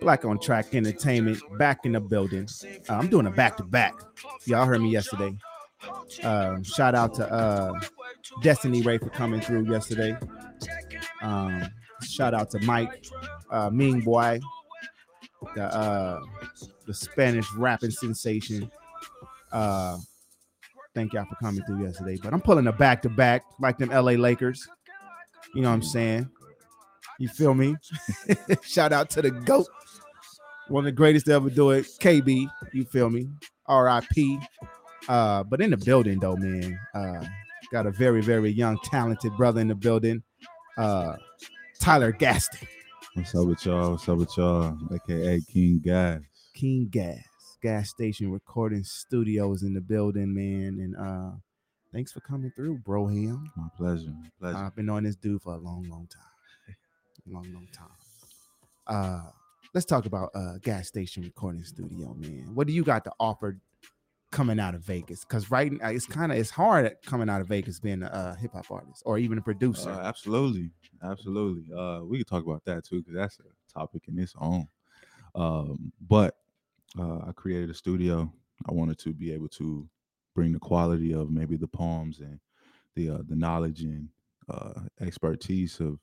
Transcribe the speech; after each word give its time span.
Black 0.00 0.24
on 0.24 0.38
Track 0.38 0.74
Entertainment 0.74 1.40
back 1.58 1.84
in 1.84 1.92
the 1.92 2.00
building. 2.00 2.48
Uh, 2.88 2.94
I'm 2.94 3.08
doing 3.08 3.26
a 3.26 3.30
back 3.30 3.56
to 3.58 3.64
back. 3.64 3.94
Y'all 4.46 4.66
heard 4.66 4.80
me 4.80 4.90
yesterday. 4.90 5.36
Um, 6.22 6.62
shout 6.62 6.94
out 6.94 7.14
to 7.14 7.30
uh, 7.32 7.80
Destiny 8.42 8.82
Ray 8.82 8.98
for 8.98 9.10
coming 9.10 9.40
through 9.40 9.70
yesterday. 9.70 10.16
Um, 11.22 11.68
shout 12.02 12.34
out 12.34 12.50
to 12.50 12.58
Mike, 12.60 13.06
uh, 13.50 13.70
Ming 13.70 14.00
Boy, 14.00 14.40
the 15.54 15.64
uh, 15.64 16.20
the 16.86 16.94
Spanish 16.94 17.46
rapping 17.54 17.90
sensation. 17.90 18.70
Uh, 19.50 19.98
thank 20.94 21.12
y'all 21.12 21.26
for 21.26 21.36
coming 21.36 21.62
through 21.64 21.84
yesterday. 21.84 22.18
But 22.22 22.32
I'm 22.32 22.40
pulling 22.40 22.66
a 22.66 22.72
back 22.72 23.02
to 23.02 23.08
back 23.08 23.44
like 23.60 23.78
them 23.78 23.90
LA 23.90 24.12
Lakers. 24.12 24.68
You 25.54 25.62
know 25.62 25.68
what 25.68 25.74
I'm 25.74 25.82
saying? 25.82 26.30
You 27.18 27.28
feel 27.28 27.54
me? 27.54 27.76
Shout 28.62 28.92
out 28.92 29.10
to 29.10 29.22
the 29.22 29.30
GOAT, 29.30 29.66
one 30.68 30.82
of 30.82 30.86
the 30.86 30.92
greatest 30.92 31.26
to 31.26 31.32
ever 31.32 31.50
do 31.50 31.70
it, 31.70 31.86
KB. 32.00 32.48
You 32.72 32.84
feel 32.84 33.10
me? 33.10 33.28
RIP. 33.68 34.40
Uh, 35.08 35.42
but 35.44 35.60
in 35.60 35.70
the 35.70 35.76
building 35.76 36.18
though, 36.18 36.36
man. 36.36 36.78
Uh, 36.94 37.24
got 37.70 37.86
a 37.86 37.90
very, 37.90 38.22
very 38.22 38.50
young, 38.50 38.78
talented 38.84 39.36
brother 39.36 39.60
in 39.60 39.68
the 39.68 39.74
building. 39.74 40.22
Uh, 40.76 41.16
Tyler 41.80 42.12
Gaston. 42.12 42.68
What's 43.14 43.34
up 43.34 43.46
with 43.46 43.64
y'all? 43.66 43.92
What's 43.92 44.08
up 44.08 44.18
with 44.18 44.36
y'all? 44.36 44.78
AKA 44.92 45.40
King 45.52 45.80
Gas. 45.82 46.20
King 46.54 46.88
Gas 46.90 47.18
gas 47.62 47.90
station 47.90 48.32
recording 48.32 48.82
studios 48.82 49.62
in 49.62 49.72
the 49.72 49.80
building, 49.80 50.34
man. 50.34 50.80
And 50.80 50.96
uh 50.96 51.36
thanks 51.92 52.12
for 52.12 52.20
coming 52.20 52.50
through, 52.54 52.78
bro. 52.78 53.06
Him. 53.06 53.50
My 53.56 53.68
pleasure. 53.76 54.10
My 54.10 54.28
pleasure. 54.40 54.58
I've 54.58 54.74
been 54.74 54.88
on 54.88 55.04
this 55.04 55.16
dude 55.16 55.42
for 55.42 55.54
a 55.54 55.58
long, 55.58 55.86
long 55.88 56.08
time. 56.08 56.76
long, 57.26 57.52
long 57.52 57.68
time. 57.72 57.88
Uh 58.86 59.30
let's 59.74 59.86
talk 59.86 60.06
about 60.06 60.30
uh 60.34 60.58
gas 60.62 60.88
station 60.88 61.22
recording 61.22 61.64
studio, 61.64 62.14
man. 62.14 62.50
What 62.54 62.66
do 62.66 62.72
you 62.72 62.84
got 62.84 63.04
to 63.04 63.12
offer 63.20 63.58
coming 64.30 64.58
out 64.58 64.74
of 64.74 64.82
Vegas? 64.82 65.24
Because 65.24 65.50
right 65.50 65.70
now 65.72 65.88
it's 65.88 66.06
kind 66.06 66.32
of 66.32 66.38
it's 66.38 66.50
hard 66.50 66.94
coming 67.06 67.28
out 67.28 67.40
of 67.40 67.48
Vegas 67.48 67.78
being 67.78 68.02
a 68.02 68.36
hip 68.40 68.52
hop 68.52 68.70
artist 68.70 69.02
or 69.06 69.18
even 69.18 69.38
a 69.38 69.42
producer. 69.42 69.90
Uh, 69.90 70.00
absolutely, 70.00 70.70
absolutely. 71.02 71.64
Uh, 71.74 72.00
we 72.02 72.18
could 72.18 72.26
talk 72.26 72.44
about 72.44 72.64
that 72.64 72.84
too 72.84 73.02
because 73.02 73.14
that's 73.14 73.38
a 73.38 73.78
topic 73.78 74.02
in 74.08 74.18
its 74.18 74.34
own. 74.40 74.66
Um, 75.34 75.92
but 76.08 76.36
uh, 76.98 77.18
I 77.28 77.32
created 77.34 77.70
a 77.70 77.74
studio. 77.74 78.30
I 78.68 78.72
wanted 78.72 78.98
to 79.00 79.12
be 79.12 79.32
able 79.32 79.48
to 79.48 79.88
bring 80.34 80.52
the 80.52 80.58
quality 80.58 81.12
of 81.12 81.30
maybe 81.30 81.56
the 81.56 81.68
poems 81.68 82.20
and 82.20 82.38
the 82.96 83.10
uh, 83.10 83.18
the 83.28 83.36
knowledge 83.36 83.82
and 83.82 84.08
uh, 84.48 84.72
expertise 85.00 85.80
of 85.80 85.98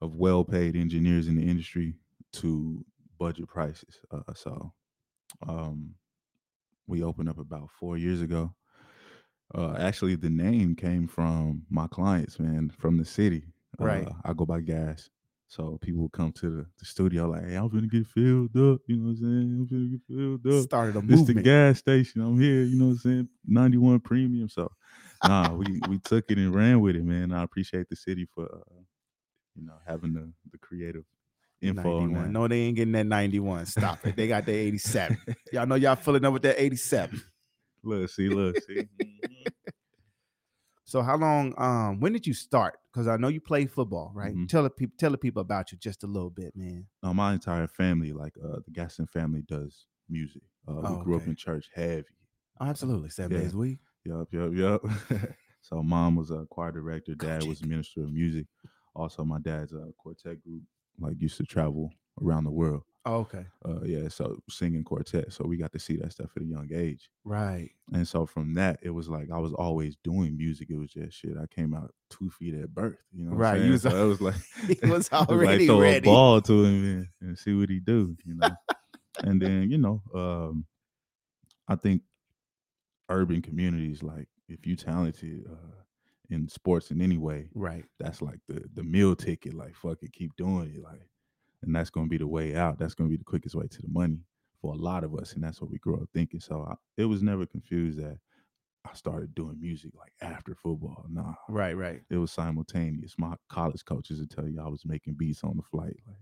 of 0.00 0.14
well 0.14 0.44
paid 0.44 0.76
engineers 0.76 1.28
in 1.28 1.36
the 1.36 1.42
industry 1.42 1.94
to 2.32 2.84
budget 3.18 3.48
prices. 3.48 4.00
Uh, 4.10 4.32
so 4.34 4.72
um, 5.48 5.94
we 6.86 7.02
opened 7.02 7.28
up 7.28 7.38
about 7.38 7.68
four 7.78 7.96
years 7.96 8.20
ago. 8.20 8.54
Uh, 9.54 9.76
actually, 9.78 10.16
the 10.16 10.30
name 10.30 10.74
came 10.74 11.06
from 11.06 11.62
my 11.70 11.86
clients, 11.86 12.38
man, 12.38 12.70
from 12.78 12.96
the 12.96 13.04
city. 13.04 13.44
Right. 13.78 14.06
Uh, 14.06 14.12
I 14.24 14.32
go 14.32 14.46
by 14.46 14.60
Gas. 14.60 15.10
So 15.48 15.78
people 15.80 16.02
would 16.02 16.12
come 16.12 16.32
to 16.32 16.50
the, 16.50 16.66
the 16.78 16.84
studio 16.84 17.28
like, 17.28 17.46
hey, 17.46 17.56
I'm 17.56 17.68
gonna 17.68 17.86
get 17.86 18.06
filled 18.06 18.56
up. 18.56 18.80
You 18.86 18.96
know 18.96 19.04
what 19.04 19.10
I'm 19.10 19.16
saying? 19.16 19.56
I'm 19.60 19.66
gonna 19.66 19.88
get 19.88 20.00
filled 20.08 20.46
up. 20.46 20.64
Started 20.64 20.96
a 20.96 21.06
This 21.06 21.22
the 21.22 21.34
gas 21.34 21.78
station. 21.78 22.22
I'm 22.22 22.40
here. 22.40 22.62
You 22.62 22.76
know 22.76 22.86
what 22.86 22.92
I'm 22.92 22.98
saying? 22.98 23.28
91 23.46 24.00
premium. 24.00 24.48
So 24.48 24.70
nah, 25.22 25.52
we 25.54 25.80
we 25.88 25.98
took 25.98 26.24
it 26.30 26.38
and 26.38 26.54
ran 26.54 26.80
with 26.80 26.96
it, 26.96 27.04
man. 27.04 27.32
I 27.32 27.42
appreciate 27.42 27.88
the 27.88 27.96
city 27.96 28.26
for 28.34 28.44
uh, 28.44 28.80
you 29.54 29.66
know 29.66 29.74
having 29.86 30.12
the 30.14 30.32
the 30.50 30.58
creative 30.58 31.04
info 31.60 32.00
91. 32.00 32.22
that. 32.22 32.30
No, 32.30 32.48
they 32.48 32.60
ain't 32.60 32.76
getting 32.76 32.92
that 32.92 33.06
91. 33.06 33.66
Stop 33.66 34.06
it. 34.06 34.16
They 34.16 34.26
got 34.26 34.46
their 34.46 34.54
87. 34.54 35.18
y'all 35.52 35.66
know 35.66 35.76
y'all 35.76 35.96
filling 35.96 36.24
up 36.24 36.32
with 36.32 36.42
that 36.42 36.60
87. 36.60 37.22
Look, 37.82 38.10
see, 38.10 38.28
look, 38.28 38.56
see. 38.66 38.88
So 40.84 41.02
how 41.02 41.16
long 41.16 41.54
um 41.58 42.00
when 42.00 42.12
did 42.12 42.26
you 42.26 42.34
start? 42.34 42.78
Because 42.92 43.08
I 43.08 43.16
know 43.16 43.28
you 43.28 43.40
play 43.40 43.66
football, 43.66 44.12
right? 44.14 44.34
Mhm. 44.34 44.48
Tell 44.48 44.62
the 44.62 44.70
people 44.70 44.94
tell 44.98 45.10
the 45.10 45.18
people 45.18 45.40
about 45.42 45.72
you 45.72 45.78
just 45.78 46.02
a 46.04 46.06
little 46.06 46.30
bit, 46.30 46.54
man. 46.56 46.86
No, 47.02 47.14
my 47.14 47.32
entire 47.34 47.66
family, 47.66 48.12
like 48.12 48.34
uh, 48.42 48.60
the 48.64 48.70
Gaston 48.72 49.06
family, 49.06 49.42
does 49.42 49.86
music. 50.08 50.42
Uh, 50.68 50.74
Oh, 50.82 50.98
we 50.98 51.04
grew 51.04 51.16
up 51.16 51.26
in 51.26 51.36
church 51.36 51.68
heavy. 51.74 52.04
Oh, 52.60 52.66
absolutely. 52.66 53.10
Seven 53.10 53.36
Yeah. 53.36 53.42
days 53.42 53.54
a 53.54 53.58
week. 53.58 53.78
Yup, 54.04 54.32
yup, 54.32 54.52
yup. 54.52 54.82
so 55.62 55.82
mom 55.82 56.16
was 56.16 56.30
a 56.30 56.46
choir 56.50 56.72
director. 56.72 57.14
Dad 57.14 57.42
was 57.44 57.62
a 57.62 57.66
minister 57.66 58.02
of 58.02 58.12
music. 58.12 58.46
Also, 58.94 59.24
my 59.24 59.38
dad's 59.40 59.72
a 59.72 59.92
quartet 59.98 60.42
group. 60.42 60.62
Like 60.98 61.20
used 61.20 61.36
to 61.38 61.44
travel 61.44 61.90
around 62.22 62.44
the 62.44 62.50
world. 62.52 62.84
Oh, 63.06 63.16
okay. 63.16 63.44
Uh, 63.62 63.80
yeah, 63.84 64.08
so 64.08 64.38
singing 64.48 64.82
quartet. 64.82 65.30
So 65.32 65.44
we 65.46 65.58
got 65.58 65.72
to 65.72 65.78
see 65.78 65.96
that 65.96 66.12
stuff 66.12 66.30
at 66.36 66.42
a 66.42 66.46
young 66.46 66.70
age. 66.72 67.10
Right. 67.24 67.70
And 67.92 68.08
so 68.08 68.24
from 68.24 68.54
that, 68.54 68.78
it 68.80 68.90
was 68.90 69.08
like 69.10 69.30
I 69.30 69.36
was 69.38 69.52
always 69.52 69.96
doing 70.02 70.36
music. 70.38 70.70
It 70.70 70.78
was 70.78 70.90
just 70.90 71.18
shit. 71.18 71.36
I 71.36 71.46
came 71.46 71.74
out 71.74 71.92
two 72.08 72.30
feet 72.30 72.54
at 72.54 72.74
birth. 72.74 72.96
You 73.12 73.26
know, 73.26 73.36
Right, 73.36 73.60
you 73.60 73.72
was 73.72 73.82
so 73.82 73.90
it 74.04 74.08
was 74.08 74.20
like 74.22 74.34
He 74.82 74.88
was 74.88 75.08
already 75.12 75.58
like 75.58 75.66
throw 75.66 75.80
ready. 75.82 75.98
a 75.98 76.10
ball 76.10 76.40
to 76.42 76.64
him 76.64 76.84
and, 76.84 77.08
and 77.28 77.38
see 77.38 77.52
what 77.54 77.68
he 77.68 77.78
do. 77.78 78.16
You 78.24 78.36
know, 78.36 78.48
and 79.22 79.40
then 79.42 79.70
you 79.70 79.76
know, 79.78 80.00
um, 80.14 80.64
I 81.68 81.76
think 81.76 82.02
urban 83.10 83.42
communities 83.42 84.02
like 84.02 84.28
if 84.48 84.66
you 84.66 84.76
talented 84.76 85.44
uh, 85.50 85.74
in 86.30 86.48
sports 86.48 86.90
in 86.90 87.00
any 87.02 87.18
way, 87.18 87.48
Right. 87.54 87.84
that's 87.98 88.22
like 88.22 88.38
the 88.48 88.64
the 88.72 88.82
meal 88.82 89.14
ticket. 89.14 89.52
Like 89.54 89.74
fuck 89.74 90.02
it, 90.02 90.12
keep 90.12 90.34
doing 90.36 90.72
it. 90.74 90.82
Like, 90.82 91.02
and 91.66 91.74
that's 91.74 91.90
gonna 91.90 92.08
be 92.08 92.18
the 92.18 92.26
way 92.26 92.54
out. 92.56 92.78
That's 92.78 92.94
gonna 92.94 93.10
be 93.10 93.16
the 93.16 93.24
quickest 93.24 93.54
way 93.54 93.66
to 93.66 93.82
the 93.82 93.88
money 93.88 94.20
for 94.60 94.72
a 94.72 94.76
lot 94.76 95.04
of 95.04 95.14
us, 95.14 95.32
and 95.34 95.42
that's 95.42 95.60
what 95.60 95.70
we 95.70 95.78
grew 95.78 96.00
up 96.00 96.08
thinking. 96.14 96.40
So 96.40 96.62
I, 96.68 96.74
it 96.96 97.04
was 97.06 97.22
never 97.22 97.46
confused 97.46 97.98
that 97.98 98.18
I 98.84 98.92
started 98.94 99.34
doing 99.34 99.58
music 99.60 99.92
like 99.98 100.12
after 100.20 100.54
football. 100.54 101.06
Nah, 101.10 101.34
Right. 101.48 101.76
Right. 101.76 102.02
it 102.10 102.16
was 102.16 102.32
simultaneous. 102.32 103.14
My 103.18 103.34
college 103.48 103.84
coaches 103.84 104.20
would 104.20 104.30
tell 104.30 104.48
you 104.48 104.60
I 104.60 104.68
was 104.68 104.84
making 104.84 105.14
beats 105.14 105.42
on 105.44 105.56
the 105.56 105.62
flight, 105.62 105.96
like 106.06 106.16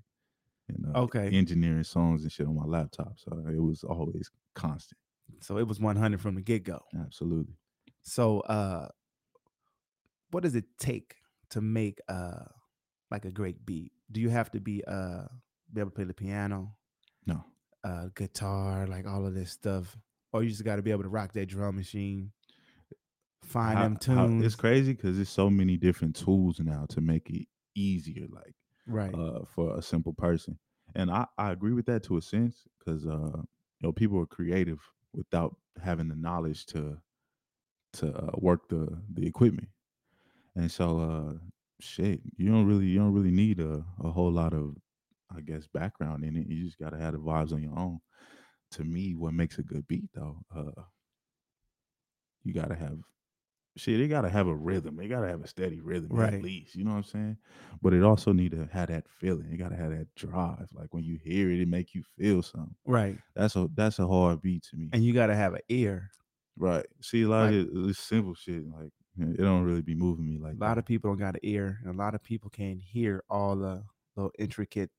and 0.68 0.86
uh, 0.94 1.00
Okay. 1.00 1.28
engineering 1.32 1.84
songs 1.84 2.22
and 2.22 2.30
shit 2.32 2.46
on 2.46 2.54
my 2.56 2.64
laptop. 2.64 3.14
So 3.18 3.44
it 3.48 3.60
was 3.60 3.82
always 3.84 4.30
constant. 4.54 4.98
So 5.40 5.58
it 5.58 5.66
was 5.66 5.80
100 5.80 6.20
from 6.20 6.36
the 6.36 6.40
get 6.40 6.62
go. 6.64 6.80
Absolutely. 6.98 7.54
So 8.02 8.40
uh 8.40 8.88
what 10.30 10.42
does 10.42 10.54
it 10.54 10.64
take 10.78 11.16
to 11.50 11.60
make 11.60 12.00
uh 12.08 12.44
like 13.10 13.24
a 13.24 13.30
great 13.30 13.64
beat? 13.66 13.92
Do 14.12 14.20
you 14.20 14.28
have 14.30 14.50
to 14.52 14.60
be 14.60 14.84
uh 14.86 15.24
be 15.72 15.80
able 15.80 15.90
to 15.90 15.94
play 15.94 16.04
the 16.04 16.14
piano, 16.14 16.76
No, 17.26 17.44
uh 17.82 18.08
guitar, 18.14 18.86
like 18.86 19.06
all 19.06 19.26
of 19.26 19.34
this 19.34 19.50
stuff? 19.50 19.96
Or 20.32 20.42
you 20.42 20.50
just 20.50 20.64
got 20.64 20.76
to 20.76 20.82
be 20.82 20.90
able 20.90 21.02
to 21.02 21.08
rock 21.08 21.32
that 21.32 21.46
drum 21.46 21.76
machine, 21.76 22.32
find 23.44 23.76
How- 23.78 23.88
them 23.88 24.40
how- 24.40 24.46
it's 24.46 24.54
crazy 24.54 24.92
because 24.92 25.16
there's 25.16 25.28
so 25.28 25.50
many 25.50 25.76
different 25.76 26.16
tools 26.16 26.60
now 26.60 26.86
to 26.90 27.00
make 27.00 27.28
it 27.30 27.46
easier. 27.74 28.26
Like 28.30 28.54
right. 28.86 29.14
uh, 29.14 29.44
for 29.44 29.76
a 29.76 29.82
simple 29.82 30.12
person. 30.12 30.58
And 30.94 31.10
I, 31.10 31.26
I 31.38 31.52
agree 31.52 31.72
with 31.72 31.86
that 31.86 32.02
to 32.04 32.18
a 32.18 32.22
sense 32.22 32.66
because 32.78 33.06
uh, 33.06 33.32
you 33.38 33.82
know 33.82 33.92
people 33.92 34.18
are 34.20 34.26
creative 34.26 34.80
without 35.14 35.56
having 35.82 36.08
the 36.08 36.16
knowledge 36.16 36.66
to 36.66 36.98
to 37.94 38.14
uh, 38.14 38.30
work 38.38 38.68
the 38.68 38.88
the 39.12 39.26
equipment. 39.26 39.68
And 40.54 40.70
so 40.70 40.98
uh, 41.00 41.38
shit, 41.82 42.20
you 42.36 42.50
don't 42.50 42.66
really 42.66 42.86
you 42.86 42.98
don't 42.98 43.12
really 43.12 43.30
need 43.30 43.60
a, 43.60 43.84
a 44.02 44.10
whole 44.10 44.30
lot 44.32 44.54
of 44.54 44.74
I 45.34 45.40
guess 45.40 45.66
background 45.72 46.24
in 46.24 46.36
it. 46.36 46.46
You 46.46 46.64
just 46.64 46.78
gotta 46.78 46.98
have 46.98 47.12
the 47.12 47.18
vibes 47.18 47.52
on 47.52 47.62
your 47.62 47.78
own. 47.78 47.98
To 48.72 48.84
me, 48.84 49.14
what 49.14 49.34
makes 49.34 49.58
a 49.58 49.62
good 49.62 49.86
beat 49.88 50.08
though, 50.14 50.38
uh, 50.54 50.82
you 52.44 52.52
gotta 52.52 52.74
have 52.74 52.98
shit, 53.76 54.00
it 54.00 54.08
gotta 54.08 54.28
have 54.28 54.46
a 54.48 54.54
rhythm. 54.54 55.00
It 55.00 55.08
gotta 55.08 55.28
have 55.28 55.42
a 55.42 55.46
steady 55.48 55.80
rhythm 55.80 56.08
Right. 56.10 56.34
at 56.34 56.42
least. 56.42 56.74
You 56.74 56.84
know 56.84 56.90
what 56.92 56.98
I'm 56.98 57.04
saying? 57.04 57.36
But 57.80 57.94
it 57.94 58.02
also 58.02 58.32
need 58.32 58.50
to 58.52 58.68
have 58.72 58.88
that 58.88 59.04
feeling. 59.08 59.50
It 59.52 59.56
gotta 59.56 59.76
have 59.76 59.90
that 59.90 60.14
drive. 60.14 60.68
Like 60.74 60.92
when 60.92 61.04
you 61.04 61.18
hear 61.22 61.50
it, 61.50 61.60
it 61.60 61.68
make 61.68 61.94
you 61.94 62.02
feel 62.18 62.42
something. 62.42 62.74
right. 62.86 63.16
That's 63.34 63.56
a 63.56 63.68
that's 63.74 63.98
a 63.98 64.06
hard 64.06 64.42
beat 64.42 64.64
to 64.70 64.76
me. 64.76 64.90
And 64.92 65.04
you 65.04 65.12
got 65.14 65.26
to 65.28 65.34
have 65.34 65.54
an 65.54 65.60
ear. 65.68 66.10
right. 66.56 66.84
See, 67.00 67.22
a 67.22 67.28
lot 67.28 67.50
like- 67.52 67.66
of 67.68 67.88
it's 67.88 67.98
simple 67.98 68.34
shit. 68.34 68.62
Like 68.70 68.92
it 69.18 69.36
don't 69.38 69.62
really 69.64 69.82
be 69.82 69.94
moving 69.94 70.26
me 70.26 70.38
like 70.38 70.54
A 70.54 70.58
lot 70.58 70.74
that. 70.74 70.78
of 70.80 70.86
people 70.86 71.10
don't 71.10 71.18
got 71.18 71.34
an 71.34 71.40
ear, 71.42 71.78
and 71.84 71.94
a 71.94 71.96
lot 71.96 72.14
of 72.14 72.22
people 72.22 72.50
can't 72.50 72.80
hear 72.80 73.22
all 73.30 73.56
the 73.56 73.84
little 74.16 74.32
intricate 74.38 74.90